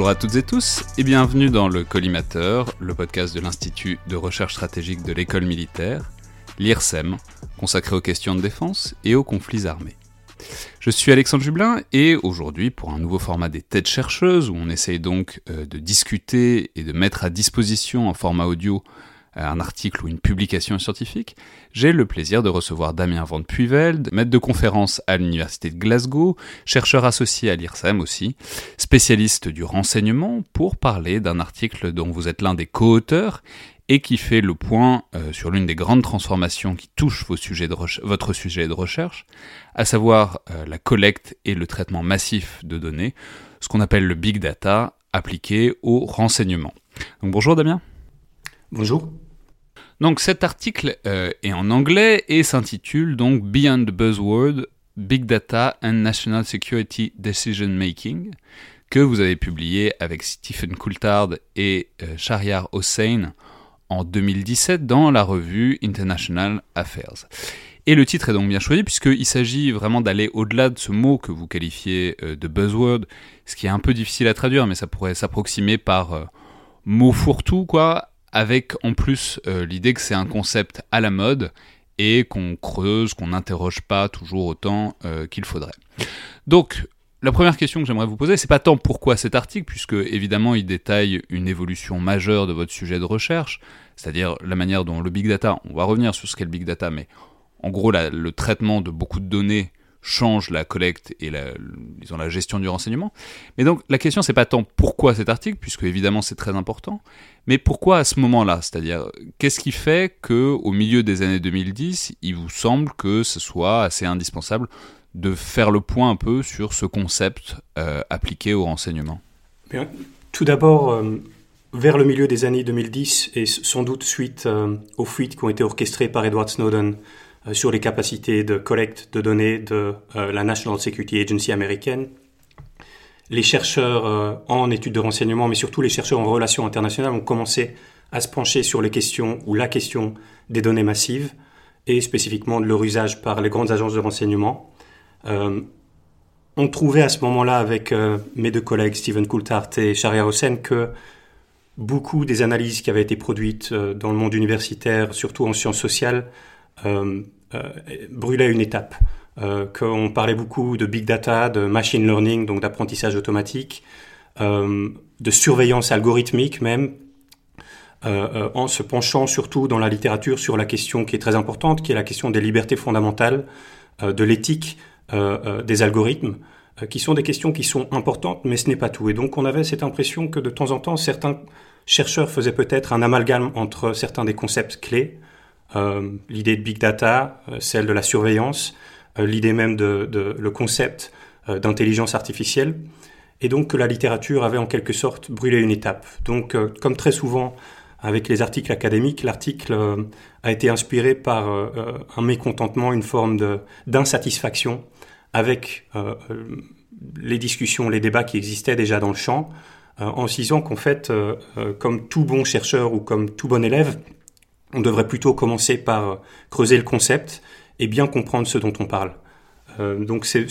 Bonjour 0.00 0.08
à 0.08 0.14
toutes 0.14 0.36
et 0.36 0.42
tous 0.42 0.82
et 0.96 1.04
bienvenue 1.04 1.50
dans 1.50 1.68
le 1.68 1.84
Collimateur, 1.84 2.72
le 2.80 2.94
podcast 2.94 3.34
de 3.34 3.40
l'Institut 3.40 3.98
de 4.08 4.16
recherche 4.16 4.54
stratégique 4.54 5.02
de 5.02 5.12
l'école 5.12 5.44
militaire, 5.44 6.10
l'IRSEM, 6.58 7.18
consacré 7.58 7.96
aux 7.96 8.00
questions 8.00 8.34
de 8.34 8.40
défense 8.40 8.94
et 9.04 9.14
aux 9.14 9.24
conflits 9.24 9.66
armés. 9.66 9.98
Je 10.78 10.88
suis 10.88 11.12
Alexandre 11.12 11.44
Jublin 11.44 11.82
et 11.92 12.16
aujourd'hui 12.16 12.70
pour 12.70 12.94
un 12.94 12.98
nouveau 12.98 13.18
format 13.18 13.50
des 13.50 13.60
têtes 13.60 13.88
chercheuses 13.88 14.48
où 14.48 14.54
on 14.54 14.70
essaye 14.70 15.00
donc 15.00 15.42
euh, 15.50 15.66
de 15.66 15.78
discuter 15.78 16.70
et 16.76 16.82
de 16.82 16.92
mettre 16.94 17.24
à 17.24 17.28
disposition 17.28 18.08
en 18.08 18.14
format 18.14 18.46
audio 18.46 18.82
un 19.48 19.60
article 19.60 20.04
ou 20.04 20.08
une 20.08 20.18
publication 20.18 20.78
scientifique, 20.78 21.36
j'ai 21.72 21.92
le 21.92 22.06
plaisir 22.06 22.42
de 22.42 22.48
recevoir 22.48 22.94
Damien 22.94 23.24
Van 23.24 23.42
Puyveld, 23.42 24.10
maître 24.12 24.30
de 24.30 24.38
conférence 24.38 25.00
à 25.06 25.16
l'Université 25.16 25.70
de 25.70 25.78
Glasgow, 25.78 26.36
chercheur 26.64 27.04
associé 27.04 27.50
à 27.50 27.56
l'IRSEM 27.56 28.00
aussi, 28.00 28.36
spécialiste 28.76 29.48
du 29.48 29.64
renseignement, 29.64 30.42
pour 30.52 30.76
parler 30.76 31.20
d'un 31.20 31.40
article 31.40 31.92
dont 31.92 32.10
vous 32.10 32.28
êtes 32.28 32.42
l'un 32.42 32.54
des 32.54 32.66
co-auteurs 32.66 33.42
et 33.88 34.00
qui 34.00 34.18
fait 34.18 34.40
le 34.40 34.54
point 34.54 35.02
euh, 35.16 35.32
sur 35.32 35.50
l'une 35.50 35.66
des 35.66 35.74
grandes 35.74 36.02
transformations 36.02 36.76
qui 36.76 36.88
touchent 36.94 37.24
vos 37.26 37.36
sujets 37.36 37.66
de 37.66 37.74
votre 38.04 38.32
sujet 38.32 38.68
de 38.68 38.72
recherche, 38.72 39.26
à 39.74 39.84
savoir 39.84 40.40
euh, 40.50 40.64
la 40.66 40.78
collecte 40.78 41.36
et 41.44 41.54
le 41.56 41.66
traitement 41.66 42.04
massif 42.04 42.64
de 42.64 42.78
données, 42.78 43.14
ce 43.60 43.66
qu'on 43.66 43.80
appelle 43.80 44.06
le 44.06 44.14
big 44.14 44.38
data 44.38 44.94
appliqué 45.12 45.74
au 45.82 46.06
renseignement. 46.06 46.72
Donc 47.22 47.32
bonjour 47.32 47.56
Damien. 47.56 47.80
Bonjour. 48.70 49.08
Donc 50.00 50.18
cet 50.20 50.44
article 50.44 50.96
euh, 51.06 51.30
est 51.42 51.52
en 51.52 51.70
anglais 51.70 52.24
et 52.28 52.42
s'intitule 52.42 53.16
donc 53.16 53.44
Beyond 53.44 53.84
the 53.84 53.90
Buzzword, 53.90 54.66
Big 54.96 55.26
Data 55.26 55.76
and 55.82 55.92
National 55.92 56.46
Security 56.46 57.12
Decision 57.18 57.68
Making, 57.68 58.30
que 58.88 58.98
vous 58.98 59.20
avez 59.20 59.36
publié 59.36 59.92
avec 60.00 60.22
Stephen 60.22 60.74
Coulthard 60.74 61.34
et 61.54 61.88
euh, 62.02 62.14
Shahriar 62.16 62.70
Hossein 62.72 63.34
en 63.90 64.04
2017 64.04 64.86
dans 64.86 65.10
la 65.10 65.22
revue 65.22 65.78
International 65.82 66.62
Affairs. 66.74 67.28
Et 67.86 67.94
le 67.94 68.06
titre 68.06 68.30
est 68.30 68.32
donc 68.32 68.48
bien 68.48 68.58
choisi 68.58 68.82
puisqu'il 68.84 69.26
s'agit 69.26 69.70
vraiment 69.70 70.00
d'aller 70.00 70.30
au-delà 70.32 70.70
de 70.70 70.78
ce 70.78 70.92
mot 70.92 71.18
que 71.18 71.30
vous 71.30 71.46
qualifiez 71.46 72.16
euh, 72.22 72.36
de 72.36 72.48
buzzword, 72.48 73.00
ce 73.44 73.54
qui 73.54 73.66
est 73.66 73.70
un 73.70 73.80
peu 73.80 73.92
difficile 73.92 74.28
à 74.28 74.34
traduire, 74.34 74.66
mais 74.66 74.74
ça 74.74 74.86
pourrait 74.86 75.14
s'approximer 75.14 75.76
par 75.76 76.30
mot 76.86 77.12
fourre-tout, 77.12 77.66
quoi, 77.66 78.09
avec 78.32 78.72
en 78.84 78.94
plus 78.94 79.40
euh, 79.46 79.66
l'idée 79.66 79.94
que 79.94 80.00
c'est 80.00 80.14
un 80.14 80.26
concept 80.26 80.82
à 80.92 81.00
la 81.00 81.10
mode 81.10 81.52
et 81.98 82.24
qu'on 82.24 82.56
creuse, 82.56 83.14
qu'on 83.14 83.28
n'interroge 83.28 83.82
pas 83.82 84.08
toujours 84.08 84.46
autant 84.46 84.96
euh, 85.04 85.26
qu'il 85.26 85.44
faudrait. 85.44 85.72
Donc, 86.46 86.86
la 87.22 87.32
première 87.32 87.58
question 87.58 87.80
que 87.80 87.86
j'aimerais 87.86 88.06
vous 88.06 88.16
poser, 88.16 88.38
c'est 88.38 88.48
pas 88.48 88.58
tant 88.58 88.78
pourquoi 88.78 89.18
cet 89.18 89.34
article, 89.34 89.66
puisque 89.66 89.92
évidemment 89.92 90.54
il 90.54 90.64
détaille 90.64 91.20
une 91.28 91.48
évolution 91.48 92.00
majeure 92.00 92.46
de 92.46 92.54
votre 92.54 92.72
sujet 92.72 92.98
de 92.98 93.04
recherche, 93.04 93.60
c'est-à-dire 93.96 94.36
la 94.42 94.56
manière 94.56 94.86
dont 94.86 95.02
le 95.02 95.10
big 95.10 95.28
data, 95.28 95.60
on 95.68 95.74
va 95.74 95.84
revenir 95.84 96.14
sur 96.14 96.26
ce 96.26 96.36
qu'est 96.36 96.44
le 96.44 96.50
big 96.50 96.64
data, 96.64 96.90
mais 96.90 97.08
en 97.62 97.68
gros 97.68 97.90
le 97.92 98.30
traitement 98.30 98.80
de 98.80 98.90
beaucoup 98.90 99.20
de 99.20 99.26
données 99.26 99.70
change 100.02 100.50
la 100.50 100.64
collecte 100.64 101.14
et 101.20 101.30
la, 101.30 101.52
la 102.10 102.28
gestion 102.28 102.58
du 102.58 102.68
renseignement. 102.68 103.12
Mais 103.58 103.64
donc 103.64 103.82
la 103.88 103.98
question 103.98 104.22
c'est 104.22 104.32
pas 104.32 104.46
tant 104.46 104.64
pourquoi 104.64 105.14
cet 105.14 105.28
article, 105.28 105.58
puisque 105.60 105.82
évidemment 105.82 106.22
c'est 106.22 106.34
très 106.34 106.54
important, 106.56 107.02
mais 107.46 107.58
pourquoi 107.58 107.98
à 107.98 108.04
ce 108.04 108.20
moment-là? 108.20 108.60
C'est-à-dire 108.62 109.10
qu'est-ce 109.38 109.60
qui 109.60 109.72
fait 109.72 110.16
que 110.22 110.56
au 110.62 110.72
milieu 110.72 111.02
des 111.02 111.22
années 111.22 111.40
2010, 111.40 112.16
il 112.22 112.34
vous 112.34 112.48
semble 112.48 112.92
que 112.96 113.22
ce 113.22 113.40
soit 113.40 113.84
assez 113.84 114.06
indispensable 114.06 114.68
de 115.14 115.34
faire 115.34 115.70
le 115.70 115.80
point 115.80 116.10
un 116.10 116.16
peu 116.16 116.42
sur 116.42 116.72
ce 116.72 116.86
concept 116.86 117.56
euh, 117.78 118.02
appliqué 118.10 118.54
au 118.54 118.64
renseignement? 118.64 119.20
Bien. 119.70 119.88
Tout 120.32 120.44
d'abord, 120.44 120.92
euh, 120.92 121.20
vers 121.72 121.98
le 121.98 122.04
milieu 122.04 122.26
des 122.26 122.44
années 122.44 122.64
2010, 122.64 123.32
et 123.34 123.46
sans 123.46 123.82
doute 123.82 124.02
suite 124.02 124.46
euh, 124.46 124.76
aux 124.96 125.04
fuites 125.04 125.36
qui 125.36 125.44
ont 125.44 125.48
été 125.48 125.62
orchestrées 125.62 126.08
par 126.08 126.24
Edward 126.24 126.48
Snowden, 126.48 126.94
euh, 126.94 126.96
sur 127.52 127.70
les 127.70 127.80
capacités 127.80 128.44
de 128.44 128.58
collecte 128.58 129.08
de 129.12 129.20
données 129.20 129.58
de 129.58 129.94
euh, 130.16 130.32
la 130.32 130.44
National 130.44 130.78
Security 130.78 131.20
Agency 131.20 131.52
américaine. 131.52 132.08
Les 133.30 133.42
chercheurs 133.42 134.06
euh, 134.06 134.34
en 134.48 134.70
études 134.70 134.92
de 134.92 135.00
renseignement, 135.00 135.48
mais 135.48 135.54
surtout 135.54 135.80
les 135.80 135.88
chercheurs 135.88 136.20
en 136.20 136.24
relations 136.24 136.66
internationales, 136.66 137.12
ont 137.12 137.20
commencé 137.20 137.74
à 138.12 138.20
se 138.20 138.28
pencher 138.28 138.62
sur 138.62 138.82
les 138.82 138.90
questions 138.90 139.38
ou 139.46 139.54
la 139.54 139.68
question 139.68 140.14
des 140.50 140.60
données 140.62 140.82
massives 140.82 141.32
et 141.86 142.00
spécifiquement 142.00 142.60
de 142.60 142.66
leur 142.66 142.82
usage 142.84 143.22
par 143.22 143.40
les 143.40 143.48
grandes 143.48 143.70
agences 143.70 143.94
de 143.94 144.00
renseignement. 144.00 144.74
on 145.24 146.68
trouvait 146.68 147.02
à 147.02 147.08
ce 147.08 147.20
moment-là 147.20 147.58
avec 147.58 147.94
mes 148.34 148.50
deux 148.50 148.60
collègues 148.60 148.94
Stephen 148.94 149.26
Coulthard 149.26 149.70
et 149.78 149.94
Sharia 149.94 150.26
Hossein 150.26 150.56
que 150.56 150.90
beaucoup 151.78 152.24
des 152.24 152.42
analyses 152.42 152.82
qui 152.82 152.90
avaient 152.90 153.02
été 153.02 153.16
produites 153.16 153.72
dans 153.72 154.10
le 154.10 154.18
monde 154.18 154.34
universitaire, 154.34 155.14
surtout 155.14 155.46
en 155.46 155.52
sciences 155.52 155.78
sociales, 155.78 156.16
euh, 156.16 156.26
euh, 156.26 156.59
brûlait 158.10 158.50
une 158.50 158.60
étape. 158.60 158.94
Euh, 159.40 159.64
qu'on 159.64 160.10
parlait 160.10 160.34
beaucoup 160.34 160.76
de 160.76 160.84
big 160.86 161.04
data, 161.04 161.48
de 161.48 161.64
machine 161.64 162.04
learning, 162.04 162.46
donc 162.46 162.60
d'apprentissage 162.60 163.14
automatique, 163.14 163.82
de 164.38 165.30
surveillance 165.30 165.92
algorithmique 165.92 166.62
même, 166.62 166.94
en 168.02 168.68
se 168.68 168.82
penchant 168.82 169.26
surtout 169.26 169.68
dans 169.68 169.78
la 169.78 169.90
littérature 169.90 170.38
sur 170.38 170.56
la 170.56 170.64
question 170.64 171.04
qui 171.04 171.16
est 171.16 171.18
très 171.18 171.34
importante, 171.34 171.82
qui 171.82 171.92
est 171.92 171.94
la 171.94 172.04
question 172.04 172.30
des 172.30 172.40
libertés 172.40 172.76
fondamentales, 172.76 173.44
de 174.02 174.24
l'éthique 174.24 174.78
des 175.12 175.82
algorithmes, 175.82 176.36
qui 176.88 176.98
sont 176.98 177.12
des 177.12 177.22
questions 177.22 177.52
qui 177.52 177.64
sont 177.64 177.86
importantes, 177.92 178.44
mais 178.44 178.56
ce 178.56 178.68
n'est 178.68 178.76
pas 178.76 178.88
tout. 178.88 179.10
Et 179.10 179.14
donc 179.14 179.36
on 179.36 179.44
avait 179.44 179.64
cette 179.64 179.82
impression 179.82 180.28
que 180.28 180.40
de 180.40 180.48
temps 180.48 180.70
en 180.70 180.80
temps, 180.80 180.96
certains 180.96 181.38
chercheurs 181.84 182.30
faisaient 182.30 182.52
peut-être 182.52 182.94
un 182.94 183.02
amalgame 183.02 183.52
entre 183.54 183.92
certains 183.92 184.24
des 184.24 184.34
concepts 184.34 184.80
clés, 184.80 185.18
euh, 185.18 185.29
l'idée 186.28 186.56
de 186.56 186.62
big 186.62 186.78
data, 186.78 187.42
euh, 187.48 187.56
celle 187.60 187.86
de 187.86 187.92
la 187.92 188.02
surveillance, 188.02 188.74
euh, 189.18 189.26
l'idée 189.26 189.52
même 189.52 189.76
de, 189.76 190.08
de, 190.10 190.36
le 190.38 190.50
concept 190.50 191.12
d'intelligence 191.48 192.14
artificielle, 192.14 192.76
et 193.40 193.48
donc 193.48 193.68
que 193.68 193.76
la 193.76 193.88
littérature 193.88 194.44
avait 194.44 194.58
en 194.58 194.66
quelque 194.66 194.92
sorte 194.92 195.32
brûlé 195.32 195.58
une 195.58 195.70
étape. 195.70 196.06
Donc, 196.24 196.54
comme 196.80 196.96
très 196.96 197.10
souvent 197.10 197.56
avec 197.98 198.28
les 198.28 198.40
articles 198.40 198.70
académiques, 198.70 199.24
l'article 199.24 200.06
a 200.44 200.52
été 200.52 200.68
inspiré 200.68 201.16
par 201.16 201.48
un 201.48 202.22
mécontentement, 202.22 202.92
une 202.92 203.02
forme 203.02 203.58
d'insatisfaction 203.88 204.84
avec 205.32 205.88
les 207.20 207.38
discussions, 207.38 207.88
les 207.88 208.00
débats 208.00 208.22
qui 208.22 208.36
existaient 208.36 208.76
déjà 208.76 209.00
dans 209.00 209.08
le 209.08 209.14
champ, 209.14 209.48
en 209.98 210.28
se 210.28 210.36
disant 210.36 210.60
qu'en 210.60 210.76
fait, 210.76 211.10
comme 211.80 212.06
tout 212.06 212.24
bon 212.24 212.44
chercheur 212.44 212.92
ou 212.92 213.00
comme 213.00 213.30
tout 213.30 213.48
bon 213.48 213.64
élève, 213.64 213.98
on 214.74 214.80
devrait 214.80 215.08
plutôt 215.08 215.34
commencer 215.34 215.78
par 215.78 216.20
creuser 216.50 216.76
le 216.76 216.82
concept 216.82 217.42
et 217.78 217.86
bien 217.86 218.06
comprendre 218.06 218.46
ce 218.46 218.58
dont 218.58 218.72
on 218.78 218.86
parle. 218.86 219.14
Euh, 219.78 220.04
donc 220.04 220.26
c'est 220.26 220.46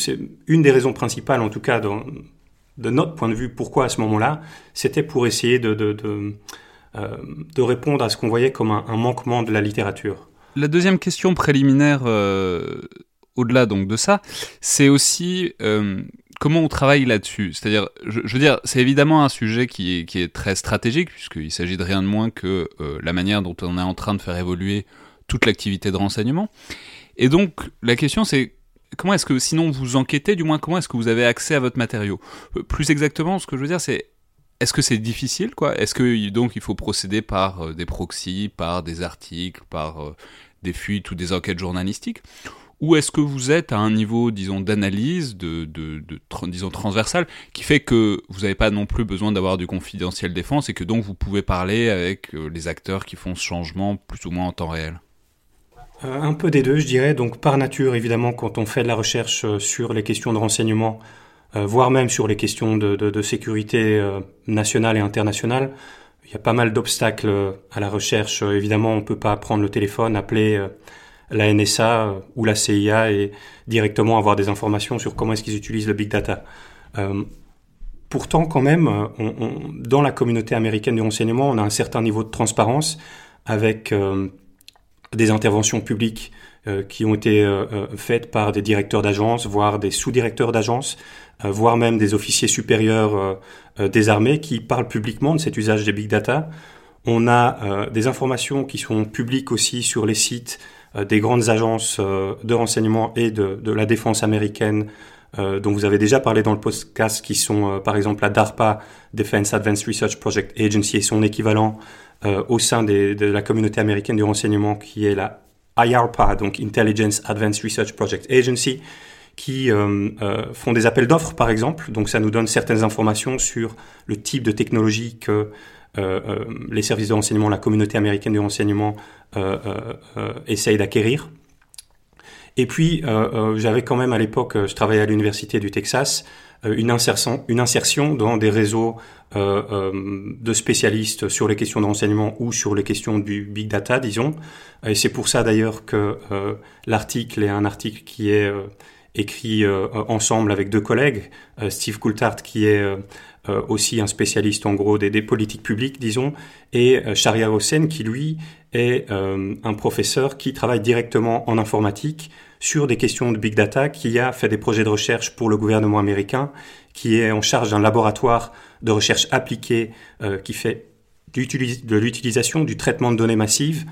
une 0.47 0.62
des 0.62 0.72
raisons 0.72 0.94
principales, 0.94 1.41
en 1.41 1.50
tout 1.50 1.59
cas 1.59 1.80
de 1.80 2.90
notre 2.90 3.16
point 3.16 3.29
de 3.29 3.34
vue, 3.34 3.50
pourquoi 3.50 3.85
à 3.85 3.90
ce 3.90 4.02
moment-là, 4.02 4.41
c'était 4.74 5.03
pour 5.03 5.28
essayer 5.28 5.59
de, 5.59 5.75
euh, 6.96 7.18
répondre 7.58 8.03
à 8.03 8.09
ce 8.09 8.18
qu'on 8.18 8.29
voyait 8.29 8.52
comme 8.52 8.72
un, 8.72 8.97
manquement 8.97 9.44
de 9.44 9.52
la 9.52 9.62
littérature. 9.62 10.29
La 10.56 10.68
deuxième 10.68 10.97
question 10.97 11.34
préliminaire, 11.34 12.02
euh, 12.06 12.81
au-delà 13.35 13.66
donc 13.66 13.88
de 13.88 13.96
ça, 13.96 14.22
c'est 14.62 14.90
aussi 14.90 15.53
comment 16.40 16.62
on 16.62 16.70
travaille 16.70 17.06
là-dessus. 17.06 17.54
C'est-à-dire, 17.54 17.90
je, 18.06 18.22
veux 18.22 18.40
dire, 18.40 18.60
c'est 18.64 18.80
évidemment 18.80 19.24
un 19.24 19.30
sujet 19.30 19.68
qui 19.68 20.00
est, 20.00 20.34
très 20.34 20.56
stratégique, 20.56 21.12
puisqu'il 21.12 21.52
s'agit 21.52 21.78
de 21.78 21.84
rien 21.84 22.02
de 22.02 22.08
moins 22.08 22.30
que 22.30 22.70
euh, 22.80 22.97
la 23.03 23.14
manière 23.14 23.41
dont 23.41 23.56
on 23.62 23.78
est 23.78 23.82
en 23.82 23.94
train 23.94 24.16
de 24.16 24.22
faire 24.22 24.38
évoluer 24.38 24.86
toute 25.28 25.46
l'activité 25.46 25.91
de 25.91 25.97
renseignement. 25.97 26.50
Et 27.18 27.30
donc, 27.30 27.53
la 27.84 27.96
question 27.96 28.24
c'est 28.24 28.56
comment 28.97 29.14
est-ce 29.14 29.26
que, 29.26 29.38
sinon 29.38 29.70
vous 29.70 29.97
enquêtez, 29.97 30.36
du 30.36 30.44
moins, 30.44 30.58
comment 30.58 30.78
est-ce 30.78 30.88
que 30.88 30.97
vous 30.97 31.09
avez 31.09 31.26
accès 31.26 31.53
à 31.53 31.59
votre 31.59 31.78
matériau? 31.78 32.20
Euh, 32.58 32.64
Plus 32.64 32.90
exactement, 32.90 33.38
ce 33.38 33.46
que 33.46 33.58
je 33.58 33.62
veux 33.62 33.68
dire, 33.68 33.82
c'est 33.82 34.09
est-ce 34.62 34.74
que 34.74 34.82
c'est 34.82 34.97
difficile, 34.97 35.56
quoi? 35.56 35.78
Est-ce 35.78 35.94
que 35.94 36.30
donc 36.30 36.56
il 36.56 36.62
faut 36.62 36.76
procéder 36.76 37.22
par 37.22 37.66
euh, 37.68 37.74
des 37.74 37.85
proxys, 37.85 38.50
par 38.56 38.82
des 38.82 39.03
articles, 39.03 39.62
par 39.70 40.16
des 40.64 40.74
fuites 40.74 41.12
ou 41.12 41.16
des 41.16 41.34
enquêtes 41.34 41.59
journalistiques? 41.59 42.22
Ou 42.81 42.96
est-ce 42.96 43.11
que 43.11 43.22
vous 43.22 43.52
êtes 43.52 43.72
à 43.73 43.78
un 43.78 43.91
niveau, 43.91 44.31
disons, 44.31 44.61
d'analyse, 44.61 45.35
de, 45.35 45.67
disons, 46.47 46.70
transversal, 46.70 47.28
qui 47.53 47.64
fait 47.64 47.81
que 47.81 48.22
vous 48.29 48.41
n'avez 48.41 48.55
pas 48.55 48.70
non 48.70 48.85
plus 48.85 49.03
besoin 49.03 49.31
d'avoir 49.31 49.58
du 49.58 49.67
confidentiel 49.67 50.34
défense 50.34 50.70
et 50.70 50.73
que 50.73 50.84
donc 50.85 51.03
vous 51.03 51.14
pouvez 51.14 51.41
parler 51.41 51.90
avec 51.90 52.34
euh, 52.34 52.49
les 52.49 52.67
acteurs 52.67 53.05
qui 53.05 53.16
font 53.16 53.35
ce 53.35 53.43
changement 53.43 53.97
plus 53.97 54.26
ou 54.26 54.31
moins 54.31 54.47
en 54.47 54.52
temps 54.53 54.70
réel? 54.70 55.02
Euh, 56.05 56.22
Un 56.22 56.34
peu 56.34 56.49
des 56.49 56.64
deux, 56.64 56.78
je 56.78 56.87
dirais. 56.87 57.14
Donc, 57.14 57.41
par 57.41 57.58
nature, 57.58 57.96
évidemment, 57.96 58.31
quand 58.31 58.58
on 58.58 58.66
fait 58.66 58.84
de 58.84 58.87
la 58.87 58.96
recherche 58.96 59.43
euh, 59.43 59.59
sur 59.59 59.91
les 59.91 60.03
questions 60.03 60.32
de 60.32 60.37
renseignement, 60.37 60.99
voire 61.55 61.90
même 61.90 62.09
sur 62.09 62.28
les 62.28 62.35
questions 62.35 62.78
de 62.78 63.22
sécurité 63.23 63.99
nationale 64.46 64.97
et 64.97 64.99
internationale, 64.99 65.72
il 66.23 66.32
y 66.32 66.35
a 66.35 66.40
pas 66.40 66.53
mal 66.53 66.73
d'obstacles 66.73 67.55
à 67.72 67.79
la 67.79 67.90
recherche. 67.90 68.43
Évidemment, 68.43 68.93
on 68.93 68.97
ne 68.97 69.02
peut 69.02 69.17
pas 69.17 69.35
prendre 69.35 69.64
le 69.64 69.70
téléphone, 69.70 70.16
appeler 70.16 70.64
la 71.31 71.53
NSA 71.53 72.08
euh, 72.08 72.20
ou 72.35 72.46
la 72.46 72.55
CIA 72.55 73.11
et 73.11 73.31
directement 73.67 74.17
avoir 74.17 74.35
des 74.35 74.49
informations 74.49 74.99
sur 74.99 75.16
comment 75.16 75.34
est-ce 75.34 75.43
qu'ils 75.43 75.55
utilisent 75.55 75.87
le 75.87 75.93
big 75.93 76.09
data. 76.09 76.43
Euh, 76.97 77.23
pourtant, 78.09 78.46
quand 78.46 78.61
même, 78.61 78.90
dans 79.72 80.02
la 80.02 80.11
communauté 80.11 80.55
américaine 80.55 80.96
du 80.96 81.02
renseignement, 81.02 81.49
on 81.49 81.59
a 81.59 81.61
un 81.61 81.70
certain 81.70 82.02
niveau 82.02 82.23
de 82.23 82.29
transparence 82.29 82.97
avec 83.46 83.93
des 85.16 85.29
interventions 85.29 85.79
publiques 85.79 86.31
qui 86.87 87.05
ont 87.05 87.14
été 87.14 87.47
faites 87.96 88.32
par 88.32 88.52
des 88.52 88.64
directeurs 88.64 89.03
d'agence, 89.03 89.46
voire 89.46 89.78
des 89.78 89.91
sous-directeurs 89.91 90.52
d'agence, 90.52 90.97
voire 91.43 91.78
même 91.78 91.99
des 91.99 92.16
officiers 92.16 92.47
supérieurs 92.47 93.40
des 93.78 94.09
armées 94.09 94.40
qui 94.40 94.59
parlent 94.59 94.87
publiquement 94.87 95.35
de 95.35 95.40
cet 95.40 95.55
usage 95.55 95.85
des 95.85 95.93
big 95.93 96.08
data. 96.08 96.49
On 97.05 97.28
a 97.28 97.87
des 97.91 98.08
informations 98.08 98.64
qui 98.66 98.79
sont 98.79 99.05
publiques 99.05 99.52
aussi 99.52 99.84
sur 99.84 100.08
les 100.08 100.16
sites 100.16 100.59
euh, 100.59 100.78
des 100.96 101.20
grandes 101.20 101.50
agences 101.50 101.97
euh, 102.00 102.36
de 102.44 102.53
renseignement 102.53 103.14
et 103.16 103.32
de, 103.32 103.59
de 103.62 103.72
la 103.72 103.86
défense 103.86 104.24
américaine 104.24 104.88
euh, 105.38 105.59
dont 105.59 105.72
vous 105.72 105.86
avez 105.86 105.97
déjà 105.97 106.20
parlé 106.20 106.41
dans 106.41 106.53
le 106.53 106.59
podcast, 106.59 107.24
qui 107.24 107.36
sont 107.36 107.80
par 107.84 107.96
exemple 107.96 108.24
la 108.24 108.30
DARPA, 108.30 108.80
Defense 109.14 109.53
Advanced 109.53 109.88
Research 109.88 110.18
Project 110.20 110.59
Agency, 110.59 110.97
et 110.97 111.02
son 111.02 111.22
équivalent 111.24 111.78
au 112.50 112.59
sein 112.59 112.84
des, 112.84 113.16
de 113.16 113.28
la 113.28 113.41
communauté 113.41 113.80
américaine 113.80 114.18
du 114.18 114.24
renseignement, 114.24 114.76
qui 114.76 115.06
est 115.06 115.16
la 115.16 115.40
IARPA, 115.78 116.36
donc 116.36 116.59
Intelligence 116.59 117.22
Advanced 117.26 117.64
Research 117.64 117.94
Project 117.94 118.30
Agency, 118.30 118.82
qui 119.40 119.72
euh, 119.72 120.09
font 120.53 120.74
des 120.74 120.85
appels 120.85 121.08
d'offres, 121.08 121.34
par 121.34 121.50
exemple. 121.50 121.92
Donc 121.92 122.09
ça 122.09 122.20
nous 122.20 122.30
donne 122.30 122.46
certaines 122.46 122.84
informations 122.84 123.40
sur 123.40 123.74
le 124.06 124.22
type 124.22 124.44
de 124.44 124.52
technologie 124.52 125.18
que 125.18 125.32
euh, 125.32 125.44
euh, 125.46 125.52
les 125.97 126.82
services 126.82 127.09
de 127.09 127.14
renseignement, 127.14 127.50
la 127.50 127.58
communauté 127.58 127.97
américaine 127.97 128.34
du 128.34 128.40
renseignement 128.40 128.96
euh, 129.36 129.58
essaye 130.47 130.78
d'acquérir. 130.78 131.30
Et 132.58 132.66
puis, 132.66 133.03
j'avais 133.56 133.84
quand 133.84 133.96
même 133.96 134.12
à 134.12 134.18
l'époque, 134.18 134.58
je 134.66 134.74
travaillais 134.76 135.02
à 135.02 135.06
l'université 135.06 135.59
du 135.59 135.72
Texas, 135.72 136.26
une 136.66 136.91
insertion, 136.91 137.46
une 137.47 137.62
insertion 137.62 138.16
dans 138.16 138.36
des 138.36 138.50
réseaux 138.50 138.97
de 139.34 140.53
spécialistes 140.53 141.30
sur 141.30 141.47
les 141.47 141.56
questions 141.56 141.80
de 141.80 141.86
renseignement 141.86 142.35
ou 142.40 142.52
sur 142.52 142.76
les 142.76 142.84
questions 142.84 143.18
du 143.18 143.44
big 143.44 143.70
data, 143.70 144.00
disons. 144.00 144.35
Et 144.85 144.94
c'est 144.94 145.09
pour 145.09 145.30
ça 145.30 145.44
d'ailleurs 145.44 145.85
que 145.85 146.18
l'article 146.85 147.44
est 147.44 147.50
un 147.50 147.64
article 147.64 148.03
qui 148.03 148.30
est 148.30 148.52
écrit 149.16 149.64
ensemble 150.09 150.52
avec 150.52 150.70
deux 150.70 150.82
collègues, 150.82 151.30
Steve 151.70 151.97
Coulthard 151.97 152.35
qui 152.38 152.66
est 152.66 152.84
euh, 153.47 153.62
aussi 153.70 154.02
un 154.02 154.08
spécialiste 154.08 154.66
en 154.66 154.74
gros 154.74 154.97
des, 154.97 155.22
politiques 155.22 155.64
publiques, 155.64 155.97
disons, 155.97 156.34
et 156.74 156.97
euh, 156.97 157.16
Sharia 157.16 157.50
Hossein 157.50 157.88
qui 157.88 158.03
lui 158.03 158.38
est 158.74 159.09
euh, 159.12 159.56
un 159.64 159.74
professeur 159.76 160.38
qui 160.38 160.52
travaille 160.52 160.82
directement 160.82 161.50
en 161.50 161.58
informatique 161.58 162.32
sur 162.59 162.86
des 162.86 162.97
questions 162.97 163.32
de 163.32 163.38
big 163.38 163.56
data, 163.56 163.88
qui 163.88 164.20
a 164.20 164.34
fait 164.34 164.50
des 164.50 164.58
projets 164.58 164.84
de 164.84 164.90
recherche 164.90 165.38
pour 165.38 165.50
le 165.50 165.56
gouvernement 165.56 166.00
américain, 166.00 166.52
qui 166.94 167.16
est 167.16 167.32
en 167.32 167.41
charge 167.41 167.72
d'un 167.72 167.80
laboratoire 167.80 168.52
de 168.82 168.91
recherche 168.91 169.30
appliquée 169.32 169.92
qui 170.44 170.52
fait 170.52 170.88
de 171.34 171.96
l'utilisation 171.96 172.66
du 172.66 172.76
traitement 172.76 173.14
de 173.14 173.16
données 173.16 173.38
massives 173.38 173.85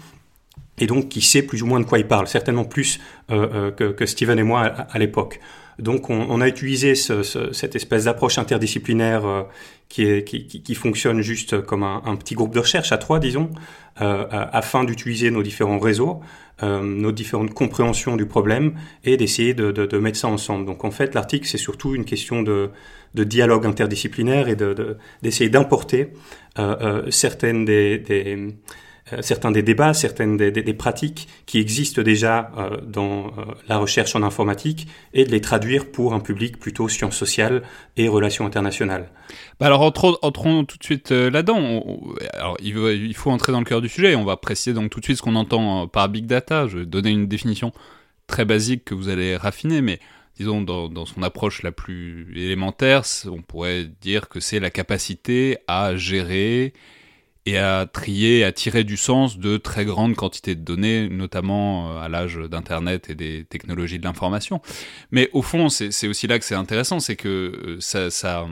et 0.78 0.88
donc 0.88 1.08
qui 1.08 1.22
sait 1.22 1.42
plus 1.42 1.64
ou 1.64 1.68
moins 1.68 1.80
de 1.80 1.86
quoi 1.86 2.00
il 2.00 2.08
parle, 2.08 2.28
certainement 2.28 2.66
plus 2.66 3.00
que, 3.30 3.92
que, 3.92 4.06
Steven 4.06 4.38
et 4.38 4.44
moi 4.44 4.64
à 4.64 5.00
l'époque. 5.00 5.40
Donc 5.80 6.10
on, 6.10 6.28
on 6.30 6.42
a 6.42 6.48
utilisé 6.48 6.96
ce, 6.96 7.24
ce, 7.24 7.54
cette 7.54 7.76
espèce 7.76 8.06
d'approche 8.06 8.38
interdisciplinaire 8.38 9.26
euh, 9.26 9.44
qui, 9.90 10.04
est, 10.04 10.24
qui, 10.24 10.48
qui, 10.48 10.76
fonctionne 10.76 11.22
juste 11.22 11.62
comme 11.62 11.84
un, 11.84 12.16
petit 12.16 12.34
groupe 12.36 12.54
de 12.54 12.60
recherche 12.60 12.92
à 12.92 12.98
trois, 12.98 13.20
disons, 13.20 13.50
euh, 14.02 14.26
afin 14.30 14.84
d'utiliser 14.84 15.32
nos 15.32 15.44
différents 15.44 15.80
réseaux, 15.80 16.20
euh, 16.64 16.82
nos 16.82 17.12
différentes 17.12 17.54
compréhensions 17.54 18.16
du 18.16 18.26
problème 18.26 18.74
et 19.04 19.16
d'essayer 19.16 19.54
de, 19.54 19.72
de, 19.72 19.86
de, 19.86 19.98
mettre 19.98 20.18
ça 20.18 20.28
ensemble. 20.28 20.66
Donc 20.66 20.84
en 20.84 20.92
fait, 20.92 21.14
l'article, 21.14 21.48
c'est 21.48 21.58
surtout 21.58 21.96
une 21.96 22.06
question 22.06 22.42
de, 22.42 22.72
de 23.14 23.24
dialogue 23.24 23.66
interdisciplinaire 23.66 24.48
et 24.48 24.56
d'essayer 25.22 25.50
d'importer 25.50 26.14
euh, 26.60 26.76
euh, 26.82 27.12
certaines 27.12 27.66
des, 27.66 27.98
des 27.98 28.36
euh, 28.36 28.52
certains 29.22 29.52
des 29.52 29.64
débats, 29.64 29.94
certaines 29.94 30.38
des, 30.38 30.74
pratiques 30.74 31.28
qui 31.46 31.60
existent 31.60 32.02
déjà 32.02 32.52
euh, 32.58 32.78
dans 32.86 33.28
euh, 33.28 33.46
la 33.68 33.78
recherche 33.78 34.16
en 34.16 34.24
informatique 34.24 34.88
et 35.14 35.26
de 35.26 35.32
les 35.32 35.42
traduire 35.42 35.92
pour 35.92 36.14
un 36.14 36.20
public 36.20 36.60
plutôt 36.60 36.90
sciences 36.90 37.16
sociales 37.16 37.64
et 37.96 38.08
relations 38.08 38.46
internationales. 38.46 39.10
Bah 39.60 39.68
alors 39.68 39.82
entrons, 39.82 40.66
tout 40.66 40.78
de 40.78 40.84
suite 40.84 41.12
là-dedans. 41.12 41.84
Alors 42.34 42.58
il, 42.62 42.78
il, 42.78 43.16
faut 43.16 43.32
entrer 43.32 43.52
dans 43.52 43.60
le 43.60 43.66
cœur 43.66 43.82
du 43.82 43.90
sujet. 43.90 44.16
On 44.16 44.26
va 44.26 44.38
préciser 44.38 44.74
donc 44.74 44.90
tout 44.90 45.00
de 45.00 45.06
suite 45.06 45.18
ce 45.18 45.22
qu'on 45.22 45.36
entend 45.36 45.88
par 45.88 46.10
big 46.10 46.26
data. 46.26 46.68
Je 46.68 46.80
vais 46.80 46.86
donner 46.86 47.10
une 47.10 47.28
définition 47.28 47.72
très 48.28 48.46
basique 48.46 48.86
que 48.86 48.94
vous 48.94 49.10
allez 49.10 49.36
raffiner, 49.36 49.82
mais 49.82 50.00
disons 50.38 50.62
dans, 50.62 50.90
dans 50.90 51.06
son 51.06 51.24
approche 51.24 51.64
la 51.64 51.72
plus 51.72 52.32
élémentaire, 52.36 53.04
on 53.26 53.42
pourrait 53.42 53.86
dire 54.02 54.30
que 54.30 54.40
c'est 54.40 54.60
la 54.60 54.70
capacité 54.70 55.58
à 55.68 55.96
gérer 55.96 56.74
et 57.48 57.58
à 57.58 57.86
trier, 57.86 58.44
à 58.44 58.52
tirer 58.52 58.84
du 58.84 58.98
sens 58.98 59.40
de 59.40 59.56
très 59.56 59.86
grandes 59.86 60.16
quantités 60.16 60.54
de 60.54 60.60
données, 60.60 61.08
notamment 61.08 61.94
euh, 61.94 62.02
à 62.02 62.10
l'âge 62.10 62.36
d'Internet 62.36 63.10
et 63.10 63.16
des 63.16 63.46
technologies 63.46 64.00
de 64.00 64.04
l'information. 64.04 64.62
Mais 65.12 65.30
au 65.32 65.42
fond, 65.42 65.70
c'est 65.70 66.08
aussi 66.10 66.28
là 66.28 66.40
que 66.40 66.44
c'est 66.44 66.56
intéressant, 66.56 67.00
c'est 67.00 67.16
que 67.16 67.30
euh, 67.30 67.78
ça, 67.80 68.12
ça, 68.12 68.46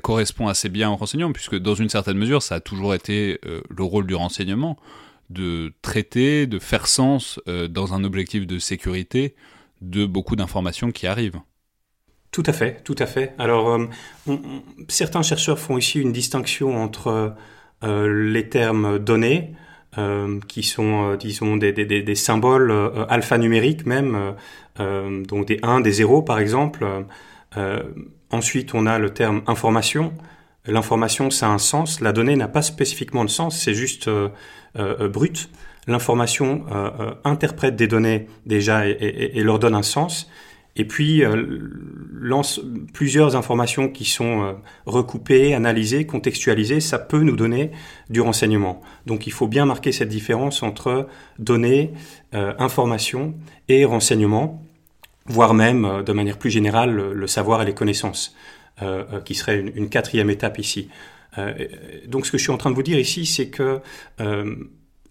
correspond 0.00 0.48
assez 0.48 0.70
bien 0.70 0.88
au 0.88 0.96
renseignement, 0.96 1.32
puisque 1.32 1.58
dans 1.58 1.74
une 1.74 1.90
certaine 1.90 2.16
mesure, 2.16 2.42
ça 2.42 2.54
a 2.54 2.60
toujours 2.60 2.94
été 2.94 3.38
euh, 3.44 3.60
le 3.68 3.84
rôle 3.84 4.06
du 4.06 4.14
renseignement 4.14 4.78
de 5.28 5.74
traiter, 5.82 6.46
de 6.46 6.58
faire 6.58 6.86
sens 6.88 7.38
dans 7.46 7.94
un 7.94 8.02
objectif 8.02 8.48
de 8.48 8.58
sécurité 8.58 9.36
de 9.80 10.04
beaucoup 10.04 10.34
d'informations 10.34 10.90
qui 10.90 11.06
arrivent. 11.06 11.38
Tout 12.32 12.42
à 12.46 12.52
fait, 12.52 12.82
tout 12.82 12.96
à 12.98 13.06
fait. 13.06 13.32
Alors, 13.38 13.78
certains 14.88 15.22
chercheurs 15.22 15.60
font 15.60 15.78
ici 15.78 16.00
une 16.00 16.10
distinction 16.10 16.82
entre 16.82 17.36
les 17.82 18.48
termes 18.48 18.98
donnés, 18.98 19.54
euh, 19.98 20.38
qui 20.46 20.62
sont, 20.62 21.10
euh, 21.10 21.16
disons, 21.16 21.56
des, 21.56 21.72
des, 21.72 21.84
des 21.84 22.14
symboles 22.14 22.72
alphanumériques 23.08 23.86
même, 23.86 24.34
donc 24.78 25.46
des 25.46 25.58
1, 25.64 25.80
des 25.80 25.90
0 25.90 26.22
par 26.22 26.38
exemple. 26.38 26.86
ensuite, 28.30 28.74
on 28.74 28.86
a 28.86 28.98
le 28.98 29.10
terme 29.10 29.42
information. 29.48 30.12
L'information, 30.64 31.30
ça 31.30 31.48
a 31.48 31.50
un 31.50 31.58
sens. 31.58 32.00
La 32.00 32.12
donnée 32.12 32.36
n'a 32.36 32.46
pas 32.46 32.62
spécifiquement 32.62 33.24
de 33.24 33.30
sens, 33.30 33.58
c'est 33.58 33.74
juste 33.74 34.08
brut. 35.12 35.50
L'information 35.88 36.64
interprète 37.24 37.74
des 37.74 37.88
données 37.88 38.28
déjà 38.46 38.86
et, 38.86 39.42
leur 39.42 39.58
donne 39.58 39.74
un 39.74 39.82
sens. 39.82 40.30
Et 40.76 40.84
puis, 40.84 41.24
euh, 41.24 41.58
lance 42.12 42.60
plusieurs 42.92 43.34
informations 43.34 43.88
qui 43.88 44.04
sont 44.04 44.42
euh, 44.42 44.52
recoupées, 44.86 45.54
analysées, 45.54 46.06
contextualisées, 46.06 46.80
ça 46.80 46.98
peut 46.98 47.20
nous 47.20 47.36
donner 47.36 47.72
du 48.08 48.20
renseignement. 48.20 48.80
Donc, 49.06 49.26
il 49.26 49.32
faut 49.32 49.48
bien 49.48 49.66
marquer 49.66 49.90
cette 49.90 50.08
différence 50.08 50.62
entre 50.62 51.08
données, 51.38 51.92
euh, 52.34 52.54
information 52.58 53.34
et 53.68 53.84
renseignement, 53.84 54.62
voire 55.26 55.54
même, 55.54 56.02
de 56.04 56.12
manière 56.12 56.38
plus 56.38 56.50
générale, 56.50 56.94
le, 56.94 57.26
savoir 57.26 57.62
et 57.62 57.64
les 57.64 57.74
connaissances, 57.74 58.34
qui 59.26 59.34
serait 59.34 59.60
une, 59.60 59.70
une, 59.76 59.88
quatrième 59.90 60.30
étape 60.30 60.58
ici. 60.58 60.88
donc, 62.08 62.24
ce 62.24 62.32
que 62.32 62.38
je 62.38 62.42
suis 62.42 62.50
en 62.50 62.56
train 62.56 62.70
de 62.70 62.74
vous 62.74 62.82
dire 62.82 62.98
ici, 62.98 63.26
c'est 63.26 63.48
que 63.48 63.80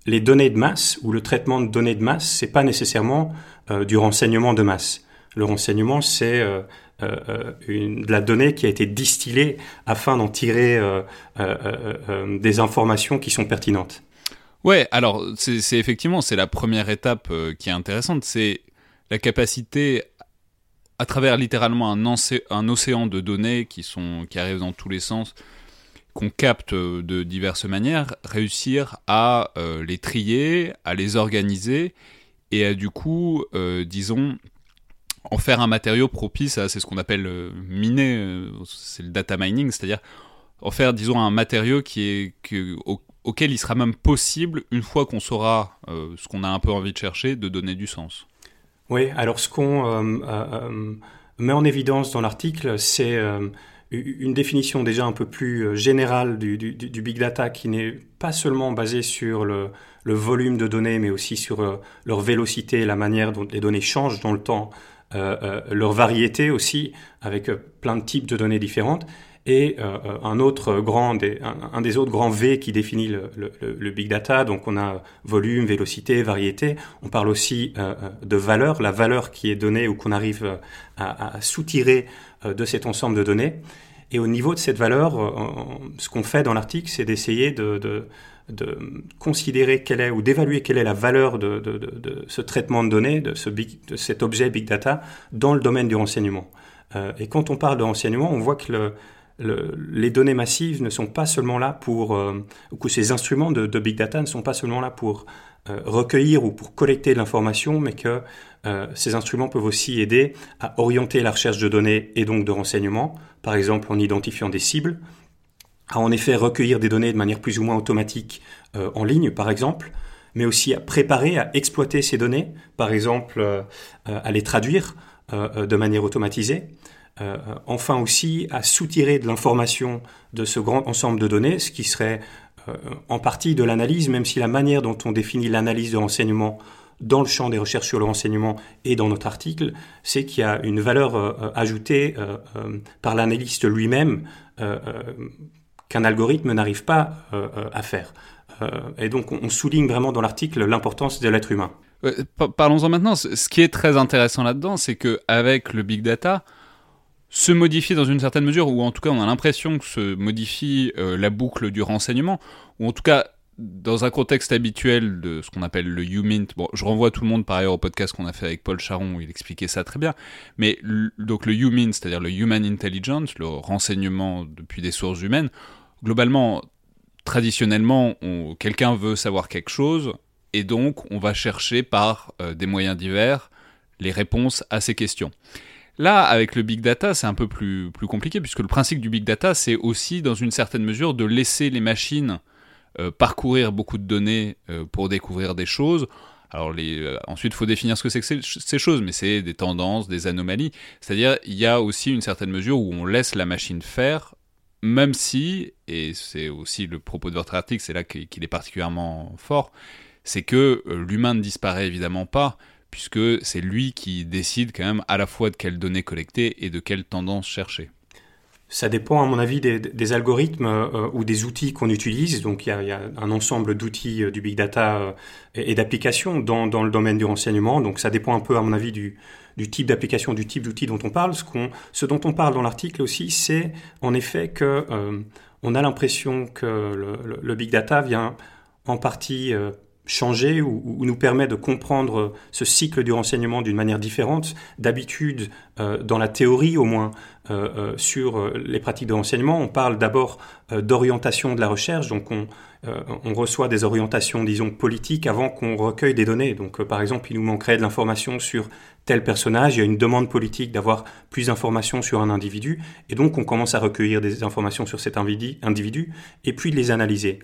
les 0.07 0.19
données 0.19 0.49
de 0.49 0.57
masse 0.57 0.99
ou 1.03 1.11
le 1.11 1.21
traitement 1.21 1.61
de 1.61 1.67
données 1.67 1.95
de 1.95 2.03
masse, 2.03 2.27
c'est 2.27 2.51
pas 2.51 2.63
nécessairement 2.63 3.33
du 3.87 3.95
renseignement 3.95 4.55
de 4.55 4.63
masse. 4.63 5.05
Le 5.35 5.45
renseignement, 5.45 6.01
c'est 6.01 6.43
euh, 7.01 7.15
euh, 7.69 8.03
de 8.03 8.11
la 8.11 8.19
donnée 8.19 8.53
qui 8.53 8.65
a 8.65 8.69
été 8.69 8.85
distillée 8.85 9.55
afin 9.85 10.17
d'en 10.17 10.27
tirer 10.27 10.77
euh, 10.77 12.37
des 12.39 12.59
informations 12.59 13.19
qui 13.19 13.29
sont 13.29 13.45
pertinentes. 13.45 14.03
Ouais, 14.65 14.85
alors 14.91 15.25
c'est 15.37 15.79
effectivement 15.79 16.19
c'est 16.19 16.35
la 16.35 16.47
première 16.47 16.89
étape 16.89 17.31
qui 17.57 17.69
est 17.69 17.71
intéressante, 17.71 18.25
c'est 18.25 18.59
la 19.09 19.17
capacité 19.17 20.03
à 20.97 21.05
travers 21.05 21.37
littéralement 21.37 21.89
un, 21.93 22.15
un, 22.49 22.67
océan 22.67 23.07
de 23.07 23.21
données 23.21 23.65
qui 23.65 23.83
sont 23.83 24.25
qui 24.29 24.37
arrivent 24.37 24.59
dans 24.59 24.73
tous 24.73 24.89
les 24.89 24.99
sens, 24.99 25.33
qu'on 26.13 26.29
capte 26.29 26.73
de 26.73 27.23
diverses 27.23 27.63
manières, 27.63 28.15
réussir 28.25 28.97
à 29.07 29.53
les 29.87 29.99
trier, 29.99 30.73
à 30.83 30.95
les 30.95 31.15
organiser 31.15 31.93
et 32.51 32.65
à 32.65 32.73
du 32.73 32.89
coup, 32.89 33.45
disons, 33.85 34.37
en 35.23 35.37
faire 35.37 35.59
un 35.59 35.67
matériau 35.67 36.07
propice 36.07 36.57
à, 36.57 36.69
c'est 36.69 36.79
ce 36.79 36.85
qu'on 36.85 36.97
appelle 36.97 37.25
euh, 37.25 37.51
miner, 37.67 38.17
euh, 38.17 38.51
c'est 38.65 39.03
le 39.03 39.09
data 39.09 39.37
mining, 39.37 39.71
c'est-à-dire 39.71 39.99
en 40.61 40.71
faire, 40.71 40.93
disons, 40.93 41.19
un 41.19 41.31
matériau 41.31 41.81
auquel 43.23 43.51
il 43.51 43.57
sera 43.57 43.75
même 43.75 43.95
possible, 43.95 44.63
une 44.71 44.81
fois 44.81 45.05
qu'on 45.05 45.19
saura 45.19 45.79
euh, 45.87 46.13
ce 46.17 46.27
qu'on 46.27 46.43
a 46.43 46.49
un 46.49 46.59
peu 46.59 46.71
envie 46.71 46.91
de 46.91 46.97
chercher, 46.97 47.35
de 47.35 47.47
donner 47.47 47.75
du 47.75 47.87
sens. 47.87 48.27
Oui, 48.89 49.09
alors 49.15 49.39
ce 49.39 49.47
qu'on 49.47 50.01
met 51.37 51.53
en 51.53 51.63
évidence 51.63 52.11
dans 52.11 52.21
l'article, 52.21 52.79
c'est 52.79 53.17
une 53.91 54.33
définition 54.33 54.83
déjà 54.83 55.05
un 55.05 55.11
peu 55.11 55.25
plus 55.25 55.77
générale 55.77 56.39
du, 56.39 56.57
big 56.57 57.19
data 57.19 57.51
qui 57.51 57.69
n'est 57.69 57.91
pas 58.17 58.31
seulement 58.31 58.71
basée 58.71 59.03
sur 59.03 59.45
le, 59.45 59.69
volume 60.05 60.57
de 60.57 60.67
données, 60.67 60.97
mais 60.97 61.11
aussi 61.11 61.37
sur 61.37 61.79
leur 62.03 62.19
vélocité, 62.19 62.83
la 62.83 62.95
manière 62.95 63.31
dont 63.31 63.47
les 63.49 63.59
données 63.59 63.79
changent 63.79 64.21
dans 64.21 64.33
le 64.33 64.41
temps 64.41 64.71
leur 65.13 65.91
variété 65.91 66.51
aussi, 66.51 66.93
avec 67.21 67.49
euh, 67.49 67.57
plein 67.81 67.97
de 67.97 68.03
types 68.03 68.27
de 68.27 68.37
données 68.37 68.59
différentes. 68.59 69.05
et 69.45 69.77
un 69.79 70.39
autre 70.39 70.79
grand, 70.79 71.17
un, 71.73 71.81
des 71.81 71.97
autres 71.97 72.11
grands 72.11 72.29
V 72.29 72.59
qui 72.59 72.71
définit 72.71 73.07
le, 73.07 73.89
big 73.89 74.07
data. 74.07 74.43
Donc 74.43 74.67
on 74.67 74.77
a 74.77 75.01
volume, 75.23 75.65
vélocité, 75.65 76.21
variété. 76.21 76.75
On 77.01 77.09
parle 77.09 77.29
aussi 77.29 77.73
de 78.21 78.37
valeur, 78.37 78.79
la 78.81 78.91
valeur 78.91 79.31
qui 79.31 79.49
est 79.49 79.55
donnée 79.55 79.87
ou 79.87 79.95
qu'on 79.95 80.11
arrive 80.11 80.59
à, 80.97 81.37
à 81.37 81.41
soutirer 81.41 82.05
de 82.45 82.65
cet 82.65 82.85
ensemble 82.85 83.15
de 83.17 83.23
données. 83.23 83.55
Et 84.11 84.19
au 84.19 84.27
niveau 84.27 84.53
de 84.53 84.59
cette 84.59 84.77
valeur, 84.77 85.13
ce 85.97 86.09
qu'on 86.09 86.23
fait 86.23 86.43
dans 86.43 86.53
l'article, 86.53 86.89
c'est 86.89 87.05
d'essayer 87.05 87.51
de, 87.51 87.79
de, 87.79 88.07
de, 88.49 88.77
considérer 89.19 89.83
quelle 89.83 90.01
est 90.01 90.09
ou 90.09 90.21
d'évaluer 90.21 90.61
quelle 90.61 90.77
est 90.77 90.83
la 90.83 90.93
valeur 90.93 91.39
de, 91.39 91.59
de, 91.59 92.25
ce 92.27 92.41
traitement 92.41 92.83
de 92.83 92.89
données, 92.89 93.21
de, 93.21 93.33
ce 93.35 93.49
big, 93.49 93.85
de 93.87 93.95
cet 93.95 94.23
objet 94.23 94.49
big 94.49 94.67
data 94.67 95.01
dans 95.31 95.53
le 95.53 95.59
domaine 95.59 95.87
du 95.87 95.95
renseignement. 95.95 96.49
Euh, 96.95 97.11
et 97.19 97.27
quand 97.27 97.49
on 97.49 97.57
parle 97.57 97.77
de 97.77 97.83
renseignement, 97.83 98.31
on 98.31 98.39
voit 98.39 98.55
que 98.55 98.71
le, 98.71 98.93
le, 99.39 99.73
les 99.91 100.11
données 100.11 100.33
massives 100.33 100.83
ne 100.83 100.89
sont 100.89 101.07
pas 101.07 101.25
seulement 101.25 101.57
là 101.57 101.73
pour, 101.73 102.15
euh, 102.15 102.45
ou 102.71 102.75
que 102.75 102.89
ces 102.89 103.11
instruments 103.11 103.51
de, 103.51 103.79
big 103.79 103.97
data 103.97 104.21
ne 104.21 104.25
sont 104.25 104.41
pas 104.41 104.53
seulement 104.53 104.81
là 104.81 104.91
pour 104.91 105.25
euh, 105.69 105.79
recueillir 105.85 106.43
ou 106.43 106.51
pour 106.51 106.75
collecter 106.75 107.13
de 107.13 107.17
l'information, 107.17 107.79
mais 107.79 107.93
que 107.93 108.21
euh, 108.65 108.87
ces 108.95 109.15
instruments 109.15 109.47
peuvent 109.47 109.63
aussi 109.63 110.01
aider 110.01 110.33
à 110.59 110.79
orienter 110.79 111.21
la 111.21 111.31
recherche 111.31 111.57
de 111.57 111.69
données 111.69 112.11
et 112.15 112.25
donc 112.25 112.43
de 112.45 112.51
renseignements, 112.51 113.15
par 113.41 113.55
exemple 113.55 113.91
en 113.91 113.97
identifiant 113.97 114.49
des 114.49 114.59
cibles, 114.59 114.99
à 115.89 115.99
en 115.99 116.11
effet 116.11 116.35
recueillir 116.35 116.79
des 116.79 116.89
données 116.89 117.11
de 117.11 117.17
manière 117.17 117.39
plus 117.39 117.59
ou 117.59 117.63
moins 117.63 117.75
automatique 117.75 118.41
euh, 118.75 118.91
en 118.95 119.03
ligne, 119.03 119.31
par 119.31 119.49
exemple, 119.49 119.91
mais 120.35 120.45
aussi 120.45 120.73
à 120.73 120.79
préparer, 120.79 121.37
à 121.37 121.49
exploiter 121.53 122.01
ces 122.01 122.17
données, 122.17 122.53
par 122.77 122.91
exemple 122.91 123.39
euh, 123.39 123.61
à 124.05 124.31
les 124.31 124.41
traduire 124.43 124.95
de 125.31 125.75
manière 125.75 126.03
automatisée. 126.03 126.63
enfin 127.67 127.97
aussi 128.01 128.47
à 128.49 128.63
soutirer 128.63 129.19
de 129.19 129.27
l'information 129.27 130.01
de 130.33 130.43
ce 130.43 130.59
grand 130.59 130.87
ensemble 130.87 131.19
de 131.19 131.27
données, 131.27 131.59
ce 131.59 131.69
qui 131.69 131.83
serait 131.83 132.19
en 133.09 133.19
partie 133.19 133.53
de 133.53 133.63
l'analyse, 133.63 134.09
même 134.09 134.25
si 134.25 134.39
la 134.39 134.47
manière 134.47 134.81
dont 134.81 134.97
on 135.05 135.11
définit 135.11 135.47
l'analyse 135.47 135.91
de 135.91 135.97
renseignement 135.97 136.57
dans 137.01 137.21
le 137.21 137.27
champ 137.27 137.49
des 137.49 137.57
recherches 137.57 137.87
sur 137.87 137.99
le 137.99 138.05
renseignement 138.05 138.57
et 138.85 138.95
dans 138.95 139.07
notre 139.07 139.27
article, 139.27 139.73
c'est 140.03 140.25
qu'il 140.25 140.41
y 140.41 140.43
a 140.43 140.61
une 140.63 140.79
valeur 140.79 141.15
euh, 141.15 141.51
ajoutée 141.55 142.15
euh, 142.17 142.37
euh, 142.55 142.79
par 143.01 143.15
l'analyste 143.15 143.65
lui-même 143.65 144.27
qu'un 145.89 146.03
algorithme 146.03 146.53
n'arrive 146.53 146.83
pas 146.85 147.27
à 147.73 147.81
faire. 147.81 148.13
et 148.97 149.09
donc 149.09 149.31
on 149.31 149.49
souligne 149.49 149.87
vraiment 149.87 150.11
dans 150.11 150.21
l'article 150.21 150.63
l'importance 150.65 151.19
de 151.19 151.29
l'être 151.29 151.51
humain. 151.51 151.71
Parlons-en 152.55 152.89
maintenant. 152.89 153.15
Ce 153.15 153.49
qui 153.49 153.61
est 153.61 153.73
très 153.73 153.97
intéressant 153.97 154.43
là-dedans, 154.43 154.77
c'est 154.77 154.95
que 154.95 155.19
avec 155.27 155.73
le 155.73 155.83
big 155.83 156.01
data, 156.01 156.43
se 157.29 157.51
modifie 157.51 157.93
dans 157.95 158.05
une 158.05 158.19
certaine 158.19 158.45
mesure, 158.45 158.69
ou 158.69 158.81
en 158.81 158.91
tout 158.91 159.01
cas 159.01 159.09
on 159.09 159.21
a 159.21 159.25
l'impression 159.25 159.77
que 159.77 159.85
se 159.85 160.15
modifie 160.15 160.91
la 160.95 161.29
boucle 161.29 161.71
du 161.71 161.81
renseignement, 161.81 162.39
ou 162.79 162.87
en 162.87 162.91
tout 162.91 163.03
cas 163.03 163.25
dans 163.59 164.05
un 164.05 164.09
contexte 164.09 164.53
habituel 164.53 165.19
de 165.19 165.41
ce 165.41 165.51
qu'on 165.51 165.63
appelle 165.63 165.87
le 165.87 166.03
UMINT, 166.03 166.47
bon, 166.55 166.69
je 166.73 166.85
renvoie 166.85 167.11
tout 167.11 167.21
le 167.21 167.27
monde 167.27 167.45
par 167.45 167.57
ailleurs 167.57 167.73
au 167.73 167.77
podcast 167.77 168.15
qu'on 168.15 168.25
a 168.25 168.31
fait 168.31 168.45
avec 168.45 168.63
Paul 168.63 168.79
Charon 168.79 169.15
où 169.15 169.21
il 169.21 169.29
expliquait 169.29 169.67
ça 169.67 169.83
très 169.83 169.99
bien, 169.99 170.13
mais 170.57 170.79
donc 171.17 171.45
le 171.45 171.53
UMINT, 171.53 171.91
c'est-à-dire 171.91 172.21
le 172.21 172.31
Human 172.31 172.63
Intelligence, 172.63 173.37
le 173.37 173.47
renseignement 173.47 174.45
depuis 174.45 174.81
des 174.81 174.91
sources 174.91 175.21
humaines, 175.21 175.49
globalement, 176.03 176.63
traditionnellement, 177.25 178.15
quelqu'un 178.59 178.95
veut 178.95 179.15
savoir 179.15 179.47
quelque 179.47 179.69
chose 179.69 180.13
et 180.53 180.63
donc 180.63 181.09
on 181.11 181.19
va 181.19 181.33
chercher 181.33 181.83
par 181.83 182.33
euh, 182.41 182.53
des 182.53 182.65
moyens 182.65 182.97
divers 182.97 183.51
les 183.99 184.11
réponses 184.11 184.63
à 184.69 184.81
ces 184.81 184.95
questions. 184.95 185.31
Là, 185.97 186.23
avec 186.23 186.55
le 186.55 186.61
big 186.61 186.79
data, 186.79 187.13
c'est 187.13 187.27
un 187.27 187.33
peu 187.33 187.47
plus, 187.47 187.91
plus 187.91 188.07
compliqué, 188.07 188.39
puisque 188.39 188.59
le 188.59 188.67
principe 188.67 189.01
du 189.01 189.09
big 189.09 189.25
data, 189.25 189.53
c'est 189.53 189.75
aussi, 189.75 190.21
dans 190.21 190.33
une 190.33 190.51
certaine 190.51 190.83
mesure, 190.83 191.13
de 191.13 191.25
laisser 191.25 191.69
les 191.69 191.81
machines 191.81 192.39
euh, 192.99 193.11
parcourir 193.11 193.73
beaucoup 193.73 193.97
de 193.97 194.03
données 194.03 194.55
euh, 194.69 194.85
pour 194.85 195.09
découvrir 195.09 195.55
des 195.55 195.65
choses. 195.65 196.07
Alors 196.51 196.73
ensuite, 197.27 197.53
il 197.53 197.55
faut 197.55 197.65
définir 197.65 197.97
ce 197.97 198.03
que 198.03 198.09
c'est 198.09 198.21
que 198.21 198.41
ces, 198.41 198.79
choses, 198.79 199.01
mais 199.01 199.11
c'est 199.11 199.41
des 199.41 199.53
tendances, 199.53 200.07
des 200.07 200.25
anomalies. 200.25 200.71
C'est-à-dire, 200.99 201.37
il 201.45 201.53
y 201.53 201.65
a 201.65 201.81
aussi 201.81 202.11
une 202.11 202.21
certaine 202.21 202.49
mesure 202.49 202.79
où 202.79 202.91
on 202.91 203.05
laisse 203.05 203.35
la 203.35 203.45
machine 203.45 203.81
faire, 203.81 204.33
même 204.81 205.13
si, 205.13 205.73
et 205.87 206.13
c'est 206.13 206.49
aussi 206.49 206.87
le 206.87 206.99
propos 206.99 207.29
de 207.29 207.35
votre 207.35 207.55
article, 207.55 207.83
c'est 207.83 207.93
là 207.93 208.03
qu'il 208.03 208.43
est 208.43 208.47
particulièrement 208.47 209.33
fort, 209.37 209.71
c'est 210.23 210.43
que 210.43 210.83
l'humain 210.85 211.33
ne 211.33 211.41
disparaît 211.41 211.87
évidemment 211.87 212.25
pas, 212.25 212.57
puisque 212.91 213.19
c'est 213.43 213.61
lui 213.61 213.93
qui 213.93 214.25
décide 214.25 214.71
quand 214.75 214.85
même 214.85 215.03
à 215.07 215.17
la 215.17 215.27
fois 215.27 215.49
de 215.49 215.55
quelles 215.55 215.79
données 215.79 216.03
collecter 216.03 216.65
et 216.65 216.69
de 216.69 216.79
quelles 216.79 217.03
tendances 217.03 217.47
chercher. 217.47 217.89
Ça 218.71 218.87
dépend, 218.87 219.23
à 219.23 219.25
mon 219.25 219.39
avis, 219.39 219.59
des, 219.61 220.13
algorithmes 220.13 220.67
euh, 220.67 221.09
ou 221.13 221.23
des 221.23 221.43
outils 221.43 221.73
qu'on 221.73 221.89
utilise. 221.89 222.43
Donc, 222.43 222.67
il 222.67 222.69
y 222.69 222.91
a, 222.91 223.01
un 223.17 223.31
ensemble 223.31 223.73
d'outils 223.73 224.23
euh, 224.23 224.29
du 224.29 224.41
big 224.41 224.55
data 224.55 224.99
euh, 224.99 225.11
et, 225.55 225.73
d'applications 225.73 226.39
dans, 226.39 226.83
le 226.83 226.91
domaine 226.91 227.17
du 227.17 227.25
renseignement. 227.25 227.81
Donc, 227.81 227.99
ça 227.99 228.11
dépend 228.11 228.35
un 228.35 228.39
peu, 228.39 228.57
à 228.57 228.61
mon 228.61 228.71
avis, 228.71 228.91
du, 228.91 229.17
type 229.67 229.87
d'application, 229.87 230.33
du 230.33 230.45
type 230.45 230.63
d'outil 230.63 230.85
dont 230.85 230.99
on 231.03 231.09
parle. 231.09 231.33
Ce, 231.91 232.05
dont 232.05 232.21
on 232.23 232.33
parle 232.33 232.53
dans 232.53 232.61
l'article 232.61 233.01
aussi, 233.01 233.31
c'est 233.31 233.73
en 234.01 234.13
effet 234.13 234.49
que 234.49 234.85
on 235.63 235.75
a 235.75 235.81
l'impression 235.81 236.45
que 236.45 236.65
le, 236.65 237.39
le, 237.41 237.55
big 237.55 237.71
data 237.71 238.01
vient 238.01 238.37
en 238.85 238.97
partie 238.97 239.53
changer 240.09 240.61
ou, 240.61 241.05
nous 241.05 241.15
permet 241.15 241.47
de 241.47 241.55
comprendre 241.55 242.33
ce 242.51 242.65
cycle 242.65 243.03
du 243.03 243.11
renseignement 243.11 243.61
d'une 243.61 243.75
manière 243.75 243.99
différente. 243.99 244.55
D'habitude, 244.79 245.49
euh, 245.79 245.97
dans 246.01 246.17
la 246.17 246.27
théorie 246.27 246.77
au 246.77 246.83
moins, 246.83 247.11
euh, 247.51 247.69
euh, 247.77 247.93
sur 247.97 248.49
les 248.53 248.79
pratiques 248.79 249.07
de 249.07 249.13
renseignement, 249.13 249.61
on 249.61 249.67
parle 249.67 249.97
d'abord 249.97 250.39
d'orientation 250.71 251.55
de 251.55 251.61
la 251.61 251.67
recherche, 251.67 252.09
donc 252.09 252.29
on, 252.29 252.47
on, 253.25 253.33
reçoit 253.33 253.67
des 253.67 253.83
orientations, 253.83 254.43
disons, 254.43 254.69
politiques 254.69 255.25
avant 255.25 255.49
qu'on 255.49 255.75
recueille 255.75 256.13
des 256.13 256.25
données. 256.25 256.53
Donc, 256.53 256.83
par 256.83 257.01
exemple, 257.01 257.31
il 257.31 257.37
nous 257.37 257.43
manquerait 257.43 257.75
de 257.75 257.81
l'information 257.81 258.37
sur 258.39 258.69
tel 259.05 259.23
personnage, 259.23 259.75
il 259.75 259.79
y 259.79 259.81
a 259.81 259.85
une 259.85 259.97
demande 259.97 260.29
politique 260.29 260.71
d'avoir 260.71 261.05
plus 261.31 261.47
d'informations 261.47 262.03
sur 262.03 262.21
un 262.21 262.29
individu, 262.29 262.79
et 263.09 263.15
donc 263.15 263.37
on 263.39 263.43
commence 263.43 263.73
à 263.73 263.79
recueillir 263.79 264.21
des 264.21 264.43
informations 264.43 264.85
sur 264.85 264.99
cet 264.99 265.17
individu, 265.17 266.13
et 266.45 266.53
puis 266.53 266.69
de 266.69 266.75
les 266.75 266.91
analyser. 266.91 267.39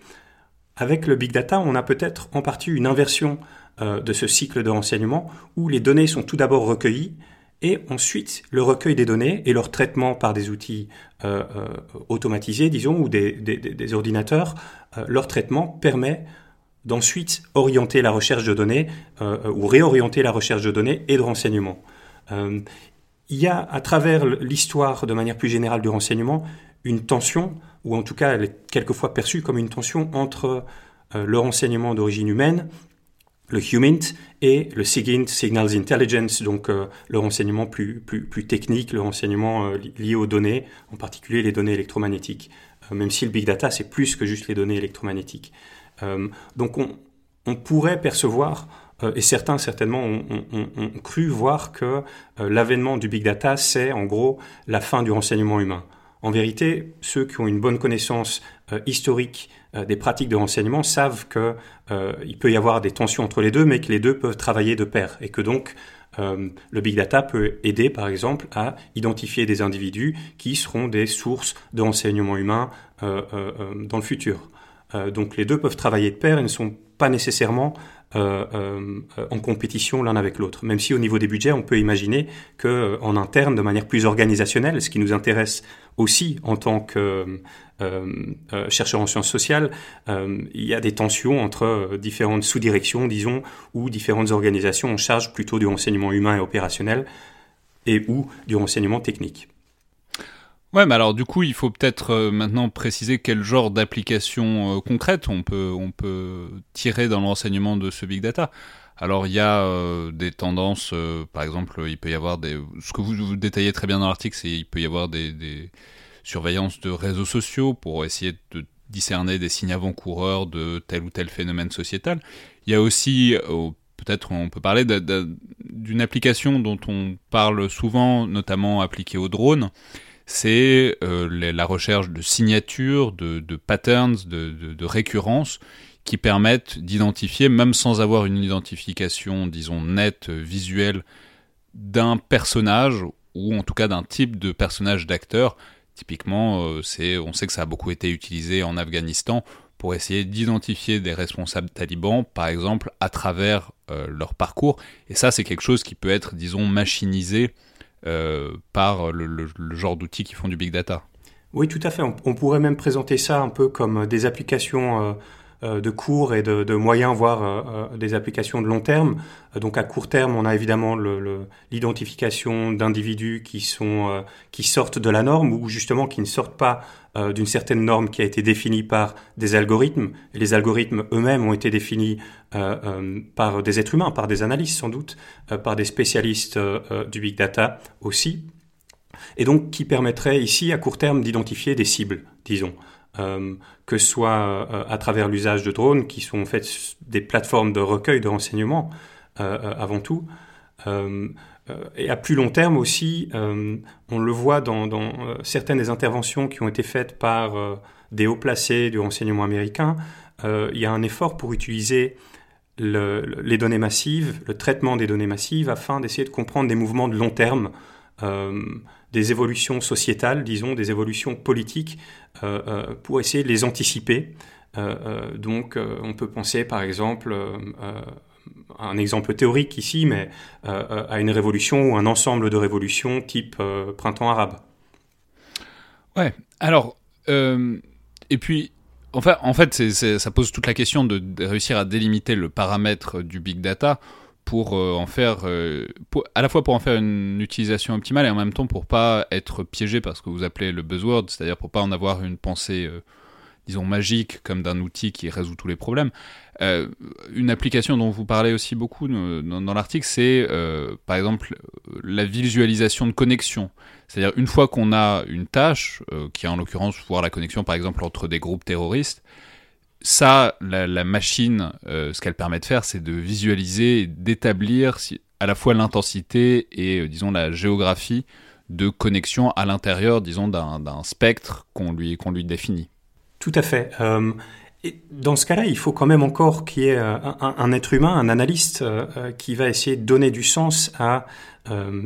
Avec 0.78 1.08
le 1.08 1.16
big 1.16 1.32
data, 1.32 1.60
on 1.60 1.74
a 1.76 1.84
peut-être 1.84 2.30
en 2.34 2.42
partie 2.42 2.70
une 2.70 2.86
inversion 2.86 3.38
euh, 3.82 4.02
de 4.02 4.12
ce 4.12 4.28
cycle 4.28 4.62
de 4.62 4.70
renseignement 4.70 5.32
où 5.56 5.70
les 5.70 5.80
données 5.80 6.08
sont 6.08 6.22
tout 6.22 6.36
d'abord 6.36 6.66
recueillies 6.66 7.14
et 7.62 7.80
ensuite 7.90 8.44
le 8.52 8.62
recueil 8.62 8.94
des 8.94 9.06
données 9.06 9.42
et 9.46 9.54
leur 9.54 9.72
traitement 9.72 10.16
par 10.16 10.34
des 10.34 10.50
outils 10.50 10.90
euh, 11.24 11.44
euh, 11.56 11.68
automatisés, 12.10 12.70
disons, 12.70 12.98
ou 13.00 13.08
des, 13.08 13.94
ordinateurs, 13.94 14.56
leur 15.08 15.28
traitement 15.28 15.68
permet 15.68 16.26
d'ensuite 16.84 17.44
orienter 17.54 18.02
la 18.02 18.12
recherche 18.12 18.46
de 18.46 18.54
données 18.54 18.88
ou 19.22 19.68
réorienter 19.68 20.24
la 20.24 20.32
recherche 20.32 20.62
de 20.62 20.72
données 20.72 21.04
et 21.08 21.18
de 21.18 21.22
renseignements. 21.22 21.84
il 22.32 22.64
y 23.30 23.48
a 23.48 23.60
à 23.60 23.82
travers 23.82 24.26
l'histoire 24.26 25.06
de 25.06 25.14
manière 25.14 25.38
plus 25.38 25.50
générale 25.50 25.82
du 25.82 25.90
renseignement 25.90 26.46
une 26.86 27.06
tension 27.06 27.56
ou 27.86 27.96
en 27.96 28.04
tout 28.04 28.16
cas 28.16 28.34
elle 28.34 28.44
est 28.44 28.68
quelquefois 28.70 29.14
perçue 29.14 29.42
comme 29.42 29.58
une 29.58 29.70
tension 29.70 30.10
entre 30.14 30.66
euh, 31.14 31.26
le 31.26 31.40
renseignement 31.40 31.96
d'origine 31.96 32.28
humaine, 32.28 32.68
le 33.48 33.62
HUMINT, 33.62 34.16
et 34.42 34.70
le 34.76 34.84
SIGINT, 34.84 35.28
Signals 35.28 35.78
Intelligence, 35.78 36.42
donc 36.42 36.70
euh, 36.70 36.88
le 37.08 37.20
renseignement 37.20 37.68
plus, 37.68 38.00
plus, 38.00 38.26
plus, 38.26 38.48
technique, 38.48 38.92
le 38.92 39.02
renseignement 39.02 39.68
euh, 39.68 39.78
lié 39.98 40.16
aux 40.16 40.26
données, 40.26 40.66
en 40.92 40.98
particulier 40.98 41.44
les 41.44 41.52
données 41.52 41.74
électromagnétiques, 41.74 42.50
même 42.92 43.12
si 43.12 43.26
le 43.26 43.32
big 43.32 43.46
data 43.46 43.72
c'est 43.72 43.90
plus 43.90 44.16
que 44.16 44.26
juste 44.26 44.48
les 44.48 44.54
données 44.54 44.76
électromagnétiques. 44.76 45.52
donc 46.56 46.78
on, 46.78 47.00
on, 47.48 47.56
pourrait 47.56 48.00
percevoir 48.00 48.68
et 49.16 49.22
certains 49.22 49.58
certainement 49.58 50.04
ont, 50.04 50.92
cru 51.04 51.28
voir 51.28 51.72
que 51.72 52.04
l'avènement 52.38 52.98
du 52.98 53.10
big 53.10 53.24
data, 53.24 53.58
c'est 53.58 53.92
en 53.92 54.04
gros 54.04 54.38
la 54.68 54.82
fin 54.82 55.02
du 55.02 55.10
renseignement 55.10 55.60
humain. 55.60 55.84
En 56.22 56.32
vérité, 56.32 56.94
ceux 57.02 57.26
qui 57.26 57.40
ont 57.40 57.48
une 57.48 57.60
bonne 57.60 57.78
connaissance 57.78 58.42
euh, 58.72 58.80
historique 58.88 59.50
euh, 59.76 59.86
des 59.86 59.96
pratiques 59.96 60.30
de 60.30 60.36
renseignement 60.36 60.82
savent 60.82 61.28
qu'il 61.28 61.56
euh, 61.92 62.14
peut 62.40 62.52
y 62.52 62.58
avoir 62.58 62.82
des 62.82 62.92
tensions 62.92 63.24
entre 63.24 63.42
les 63.42 63.52
deux, 63.52 63.66
mais 63.66 63.80
que 63.80 63.92
les 63.92 64.00
deux 64.00 64.18
peuvent 64.18 64.38
travailler 64.38 64.76
de 64.76 64.86
pair 64.86 65.18
et 65.22 65.30
que 65.30 65.42
donc 65.42 65.76
le 66.18 66.80
big 66.80 66.96
data 66.96 67.22
peut 67.22 67.60
aider, 67.66 67.90
par 67.90 68.08
exemple, 68.08 68.48
à 68.56 68.78
identifier 68.96 69.46
des 69.46 69.62
individus 69.62 70.16
qui 70.38 70.56
seront 70.56 70.88
des 70.88 71.08
sources 71.08 71.56
de 71.74 71.82
renseignement 71.82 72.38
humain 72.38 72.70
dans 73.02 73.98
le 73.98 74.02
futur. 74.02 74.50
donc 75.14 75.36
les 75.36 75.44
deux 75.44 75.58
peuvent 75.58 75.76
travailler 75.76 76.12
de 76.12 76.16
pair 76.16 76.40
et 76.40 76.42
ne 76.42 76.48
sont 76.48 76.74
pas 76.98 77.10
nécessairement 77.10 77.74
en 78.16 79.40
compétition 79.40 80.04
l'un 80.04 80.16
avec 80.16 80.38
l'autre. 80.38 80.64
Même 80.66 80.80
si 80.80 80.94
au 80.94 81.00
niveau 81.00 81.20
des 81.20 81.28
budgets, 81.28 81.52
on 81.52 81.62
peut 81.62 81.78
imaginer 81.78 82.28
que 82.58 82.68
euh, 82.68 82.98
en 83.02 83.18
interne, 83.18 83.56
de 83.56 83.62
manière 83.62 83.88
plus 83.88 84.06
organisationnelle, 84.06 84.82
ce 84.82 84.90
qui 84.90 85.00
nous 85.00 85.12
intéresse 85.12 85.64
aussi 85.98 86.40
en 86.44 86.58
tant 86.58 86.80
que 86.80 87.42
euh, 87.82 88.34
chercheurs 88.70 89.02
en 89.02 89.08
sciences 89.08 89.30
sociales, 89.30 89.72
il 90.08 90.66
y 90.66 90.74
a 90.74 90.80
des 90.80 90.94
tensions 90.94 91.42
entre 91.42 91.98
différentes 91.98 92.44
sous-directions, 92.44 93.08
disons, 93.08 93.44
ou 93.74 93.90
différentes 93.90 94.32
organisations 94.32 94.94
en 94.94 94.98
charge 94.98 95.34
plutôt 95.34 95.60
du 95.60 95.68
renseignement 95.68 96.12
humain 96.12 96.38
et 96.38 96.40
opérationnel 96.40 97.06
et 97.86 98.04
ou 98.08 98.28
du 98.48 98.56
renseignement 98.56 99.00
technique. 99.00 99.48
Ouais, 100.76 100.86
mais 100.86 100.96
alors 100.96 101.14
du 101.14 101.24
coup, 101.24 101.44
il 101.44 101.54
faut 101.54 101.70
peut-être 101.70 102.10
euh, 102.10 102.32
maintenant 102.32 102.68
préciser 102.68 103.18
quel 103.20 103.44
genre 103.44 103.72
d'application 103.72 104.76
euh, 104.76 104.82
concrète 104.82 105.30
on 105.30 105.42
peut, 105.42 105.72
on 105.74 105.92
peut 105.92 106.50
tirer 106.74 107.08
dans 107.08 107.22
l'enseignement 107.22 107.78
de 107.78 107.90
ce 107.92 108.06
big 108.06 108.22
data. 108.22 108.52
Alors 108.98 109.28
il 109.28 109.34
y 109.34 109.40
a 109.40 109.62
euh, 109.62 110.12
des 110.12 110.32
tendances, 110.32 110.94
par 111.34 111.44
exemple, 111.44 111.84
il 111.88 111.98
peut 111.98 112.10
y 112.10 112.14
avoir 112.14 112.38
des... 112.38 112.58
Ce 112.82 112.94
que 112.94 113.02
vous, 113.02 113.36
détaillez 113.36 113.74
très 113.74 113.88
bien 113.88 114.00
dans 114.00 114.08
l'article, 114.08 114.38
c'est 114.38 114.50
il 114.50 114.66
peut 114.66 114.80
y 114.80 114.86
avoir 114.86 115.10
des, 115.10 115.70
surveillances 116.24 116.80
de 116.80 116.90
réseaux 116.90 117.26
sociaux 117.26 117.74
pour 117.74 118.04
essayer 118.06 118.34
de 118.52 118.66
discerner 118.90 119.38
des 119.38 119.50
signes 119.50 119.74
avant-coureurs 119.74 120.48
de 120.48 120.84
tel 120.88 121.04
ou 121.04 121.10
tel 121.10 121.30
phénomène 121.30 121.72
sociétal. 121.72 122.20
Il 122.66 122.72
y 122.72 122.76
a 122.76 122.82
aussi, 122.82 123.36
peut-être 123.98 124.32
on 124.32 124.50
peut 124.50 124.62
parler 124.62 124.86
d'une 124.86 126.02
application 126.02 126.60
dont 126.60 126.80
on 126.88 127.18
parle 127.30 127.70
souvent, 127.70 128.26
notamment 128.26 128.82
appliquée 128.82 129.18
aux 129.18 129.30
drones, 129.30 129.70
c'est 130.26 130.98
euh, 131.04 131.28
la 131.30 131.66
recherche 131.66 132.10
de 132.10 132.22
signatures, 132.22 133.12
de, 133.12 133.40
patterns, 133.56 134.18
de, 134.26 134.74
de, 134.74 134.86
récurrences 134.86 135.60
qui 136.06 136.18
permettent 136.18 136.78
d'identifier, 136.78 137.50
même 137.50 137.74
sans 137.74 138.00
avoir 138.00 138.26
une 138.26 138.38
identification, 138.38 139.48
disons, 139.48 139.82
nette, 139.82 140.30
visuelle, 140.30 141.04
d'un 141.74 142.18
personnage, 142.18 143.04
ou 143.34 143.56
en 143.56 143.64
tout 143.64 143.74
cas 143.74 143.88
d'un 143.88 144.04
type 144.04 144.38
de 144.38 144.52
personnage 144.52 145.08
d'acteur. 145.08 145.58
Typiquement, 145.96 146.64
euh, 146.68 146.82
on 147.26 147.34
sait 147.34 147.48
que 147.48 147.54
ça 147.54 147.64
a 147.64 147.66
beaucoup 147.66 147.90
été 147.90 148.12
utilisé 148.12 148.64
en 148.64 148.78
Afghanistan 148.78 149.44
pour 149.80 149.96
essayer 149.96 150.26
d'identifier 150.26 151.00
des 151.00 151.14
responsables 151.14 151.70
talibans, 151.70 152.24
par 152.24 152.48
exemple, 152.48 152.92
à 153.00 153.10
travers 153.10 153.72
euh, 153.92 154.08
leur 154.08 154.36
parcours. 154.36 154.78
Et 155.10 155.16
ça, 155.16 155.32
c'est 155.32 155.44
quelque 155.44 155.62
chose 155.62 155.84
qui 155.84 155.96
peut 155.96 156.10
être, 156.10 156.36
disons, 156.36 156.66
machinisé 156.66 157.54
euh, 158.06 158.56
par 158.74 159.12
le, 159.12 159.50
genre 159.72 159.98
d'outils 159.98 160.24
qui 160.24 160.36
font 160.36 160.48
du 160.48 160.56
big 160.56 160.72
data. 160.72 161.04
Oui, 161.54 161.68
tout 161.68 161.80
à 161.82 161.90
fait. 161.90 162.04
On, 162.04 162.36
pourrait 162.36 162.60
même 162.60 162.76
présenter 162.76 163.18
ça 163.18 163.42
un 163.42 163.50
peu 163.50 163.70
comme 163.70 164.06
des 164.06 164.26
applications 164.26 165.18
de 165.66 165.90
court 165.90 166.36
et 166.36 166.44
de, 166.44 166.64
de 166.64 166.76
moyen, 166.76 167.14
voire 167.14 167.90
des 167.98 168.14
applications 168.14 168.62
de 168.62 168.68
long 168.68 168.82
terme. 168.82 169.18
donc 169.60 169.78
à 169.78 169.84
court 169.84 170.08
terme, 170.08 170.36
on 170.36 170.46
a 170.46 170.54
évidemment 170.54 170.96
l'identification 171.72 172.72
d'individus 172.72 173.42
qui 173.44 173.66
qui 174.52 174.64
sortent 174.64 175.00
de 175.00 175.10
la 175.10 175.24
norme 175.24 175.54
ou 175.54 175.68
justement 175.70 176.08
qui 176.08 176.22
ne 176.22 176.26
sortent 176.26 176.58
pas 176.58 176.82
euh, 177.18 177.32
d'une 177.32 177.46
certaine 177.46 177.86
norme 177.86 178.10
qui 178.10 178.22
a 178.22 178.26
été 178.26 178.42
définie 178.42 178.84
par 178.84 179.16
des 179.38 179.56
algorithmes. 179.56 180.10
Et 180.34 180.40
les 180.40 180.54
algorithmes 180.54 181.06
eux-mêmes 181.14 181.48
ont 181.48 181.54
été 181.54 181.70
définis 181.70 182.18
euh, 182.56 182.76
euh, 182.84 183.22
par 183.36 183.64
des 183.64 183.80
êtres 183.80 183.96
humains, 183.96 184.12
par 184.12 184.28
des 184.28 184.44
analystes 184.44 184.78
sans 184.78 184.90
doute, 184.90 185.16
par 185.64 185.78
des 185.78 185.86
spécialistes 185.86 186.60
du 187.10 187.22
big 187.22 187.38
data 187.38 187.80
aussi. 188.02 188.44
Et 189.38 189.46
donc 189.46 189.72
qui 189.72 189.86
permettrait 189.86 190.42
ici 190.42 190.74
à 190.74 190.78
court 190.78 190.98
terme 190.98 191.22
d'identifier 191.22 191.74
des 191.74 191.86
cibles, 191.86 192.26
disons. 192.44 192.74
Que 193.18 193.98
ce 193.98 194.06
soit 194.06 194.88
à 194.90 194.98
travers 194.98 195.28
l'usage 195.28 195.64
de 195.64 195.72
drones, 195.72 196.08
qui 196.08 196.22
sont 196.22 196.42
en 196.42 196.46
fait 196.46 196.68
des 197.08 197.22
plateformes 197.22 197.72
de 197.74 197.80
recueil 197.80 198.20
de 198.20 198.28
renseignements 198.28 198.90
avant 199.38 200.00
tout, 200.00 200.28
euh, 201.70 201.84
et 201.96 202.10
à 202.10 202.16
plus 202.16 202.36
long 202.36 202.50
terme 202.50 202.78
aussi, 202.78 203.30
euh, 203.34 203.78
on 204.12 204.20
le 204.20 204.32
voit 204.32 204.62
dans, 204.62 204.88
euh, 204.92 205.36
certaines 205.44 205.78
des 205.78 205.90
interventions 205.90 206.48
qui 206.48 206.62
ont 206.62 206.68
été 206.68 206.84
faites 206.84 207.18
par 207.18 207.54
des 208.12 208.28
hauts 208.28 208.36
placés 208.36 208.90
du 208.90 209.00
renseignement 209.00 209.44
américain, 209.44 209.96
il 210.44 210.78
y 210.78 210.86
a 210.86 210.92
un 210.92 211.02
effort 211.02 211.38
pour 211.38 211.54
utiliser 211.54 212.18
les 212.78 213.58
données 213.58 213.78
massives, 213.78 214.42
le 214.48 214.56
traitement 214.56 214.98
des 214.98 215.08
données 215.08 215.28
massives, 215.28 215.70
afin 215.70 216.00
d'essayer 216.02 216.26
de 216.26 216.30
comprendre 216.30 216.68
des 216.68 216.76
mouvements 216.76 217.08
de 217.08 217.16
long 217.16 217.30
terme, 217.30 217.72
des 219.16 219.32
évolutions 219.32 219.82
sociétales, 219.82 220.44
disons, 220.44 220.76
des 220.76 220.92
évolutions 220.92 221.36
politiques, 221.36 221.98
pour 223.04 223.20
essayer 223.20 223.44
de 223.44 223.48
les 223.48 223.64
anticiper. 223.64 224.36
donc, 225.38 225.80
on 226.04 226.14
peut 226.14 226.30
penser 226.30 226.66
par 226.66 226.82
exemple 226.82 227.34
un 228.80 228.98
exemple 228.98 229.34
théorique 229.36 229.78
ici, 229.78 230.06
mais 230.06 230.30
euh, 230.66 230.84
euh, 230.90 231.06
à 231.10 231.20
une 231.20 231.30
révolution 231.30 231.92
ou 231.92 231.98
un 231.98 232.06
ensemble 232.06 232.50
de 232.50 232.58
révolutions 232.58 233.22
type 233.22 233.56
euh, 233.60 233.92
printemps 233.94 234.30
arabe. 234.30 234.60
Ouais, 236.16 236.34
alors, 236.60 236.98
et 237.28 238.38
puis, 238.40 238.72
en 239.14 239.22
fait, 239.22 239.36
en 239.42 239.54
fait 239.54 239.74
ça 239.92 240.32
pose 240.32 240.52
toute 240.52 240.68
la 240.68 240.74
question 240.74 241.04
de, 241.04 241.22
réussir 241.44 241.78
à 241.78 241.86
délimiter 241.86 242.36
le 242.36 242.50
paramètre 242.50 243.22
du 243.22 243.40
big 243.40 243.60
data 243.60 244.00
pour 244.46 244.74
en 244.74 245.08
faire, 245.08 245.46
à 246.36 246.42
la 246.42 246.50
fois 246.50 246.64
pour 246.64 246.76
en 246.76 246.80
faire 246.80 246.96
une 246.96 247.42
utilisation 247.42 247.96
optimale 247.96 248.26
et 248.26 248.30
en 248.30 248.36
même 248.36 248.54
temps 248.54 248.68
pour 248.68 248.86
pas 248.86 249.28
être 249.32 249.64
piégé 249.64 250.02
par 250.02 250.16
ce 250.16 250.22
que 250.22 250.30
vous 250.30 250.44
appelez 250.44 250.72
le 250.72 250.84
buzzword, 250.84 251.26
c'est-à-dire 251.30 251.58
pour 251.58 251.72
pas 251.72 251.82
en 251.82 251.92
avoir 251.92 252.24
une 252.24 252.38
pensée 252.38 252.90
disons, 253.68 253.86
magique 253.86 254.42
comme 254.44 254.62
d'un 254.62 254.80
outil 254.80 255.12
qui 255.12 255.30
résout 255.30 255.56
tous 255.56 255.68
les 255.68 255.76
problèmes. 255.76 256.12
Euh, 256.62 256.88
une 257.34 257.50
application 257.50 257.98
dont 257.98 258.10
vous 258.10 258.26
parlez 258.26 258.54
aussi 258.54 258.76
beaucoup 258.76 259.08
dans, 259.08 259.74
l'article, 259.74 260.06
c'est 260.06 260.48
euh, 260.50 260.96
par 261.06 261.18
exemple 261.18 261.56
la 262.04 262.26
visualisation 262.26 263.08
de 263.08 263.12
connexion. 263.12 263.70
C'est-à-dire 264.08 264.34
une 264.38 264.48
fois 264.48 264.68
qu'on 264.68 264.94
a 264.94 265.24
une 265.28 265.48
tâche, 265.48 266.04
euh, 266.12 266.30
qui 266.34 266.46
est 266.46 266.50
en 266.50 266.56
l'occurrence 266.56 266.96
voir 267.08 267.22
la 267.22 267.30
connexion 267.30 267.64
par 267.64 267.76
exemple 267.76 268.04
entre 268.04 268.28
des 268.28 268.40
groupes 268.40 268.64
terroristes, 268.64 269.24
ça, 270.02 270.56
la, 270.62 271.04
machine, 271.04 271.72
ce 271.86 272.20
qu'elle 272.22 272.36
permet 272.36 272.60
de 272.60 272.66
faire, 272.66 272.84
c'est 272.84 273.02
de 273.02 273.14
visualiser, 273.14 274.08
d'établir 274.08 274.98
à 275.40 275.46
la 275.46 275.56
fois 275.56 275.74
l'intensité 275.74 276.68
et 276.72 277.08
disons 277.08 277.32
la 277.32 277.52
géographie 277.52 278.26
de 278.70 278.90
connexion 278.90 279.52
à 279.52 279.66
l'intérieur, 279.66 280.22
disons, 280.22 280.48
d'un 280.48 281.04
spectre 281.04 281.68
qu'on 281.74 281.94
lui, 281.94 282.18
lui 282.32 282.44
définit. 282.44 282.90
Tout 283.40 283.52
à 283.56 283.62
fait. 283.62 283.92
Euh, 284.02 284.32
dans 285.12 285.36
ce 285.36 285.46
cas-là, 285.46 285.66
il 285.66 285.78
faut 285.78 285.92
quand 285.92 286.06
même 286.06 286.24
encore 286.24 286.66
qu'il 286.66 286.84
y 286.84 286.88
ait 286.88 286.98
euh, 286.98 287.18
un, 287.40 287.72
être 287.72 287.94
humain, 287.94 288.14
un 288.14 288.30
analyste, 288.30 288.82
euh, 288.82 289.32
qui 289.38 289.56
va 289.56 289.70
essayer 289.70 289.96
de 289.96 290.04
donner 290.04 290.32
du 290.32 290.44
sens 290.44 290.92
à 291.00 291.26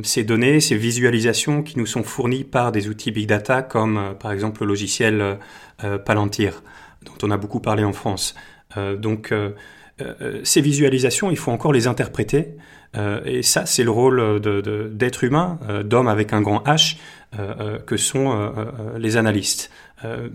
ces 0.02 0.24
données, 0.24 0.58
ces 0.58 0.74
visualisations 0.74 1.62
qui 1.62 1.78
nous 1.78 1.84
sont 1.84 2.02
fournies 2.02 2.44
par 2.44 2.72
des 2.72 2.88
outils 2.88 3.10
big 3.10 3.26
data 3.26 3.60
comme 3.60 4.14
par 4.18 4.32
exemple 4.32 4.62
le 4.62 4.68
logiciel 4.68 5.38
Palantir, 6.06 6.62
dont 7.04 7.26
on 7.26 7.30
a 7.30 7.36
beaucoup 7.36 7.60
parlé 7.60 7.84
en 7.84 7.92
France. 7.92 8.34
donc 8.98 9.32
ces 10.44 10.60
visualisations, 10.60 11.30
il 11.30 11.36
faut 11.36 11.50
encore 11.50 11.72
les 11.72 11.86
interpréter. 11.86 12.54
et 13.24 13.42
ça, 13.42 13.66
c'est 13.66 13.84
le 13.84 13.90
rôle 13.90 14.40
d'être 14.92 15.24
humain, 15.24 15.58
d'homme 15.84 16.08
avec 16.08 16.32
un 16.32 16.40
grand 16.40 16.62
H, 16.64 16.96
que 17.86 17.96
sont 17.96 18.52
les 18.98 19.16
analystes. 19.16 19.70
Euh, 20.04 20.28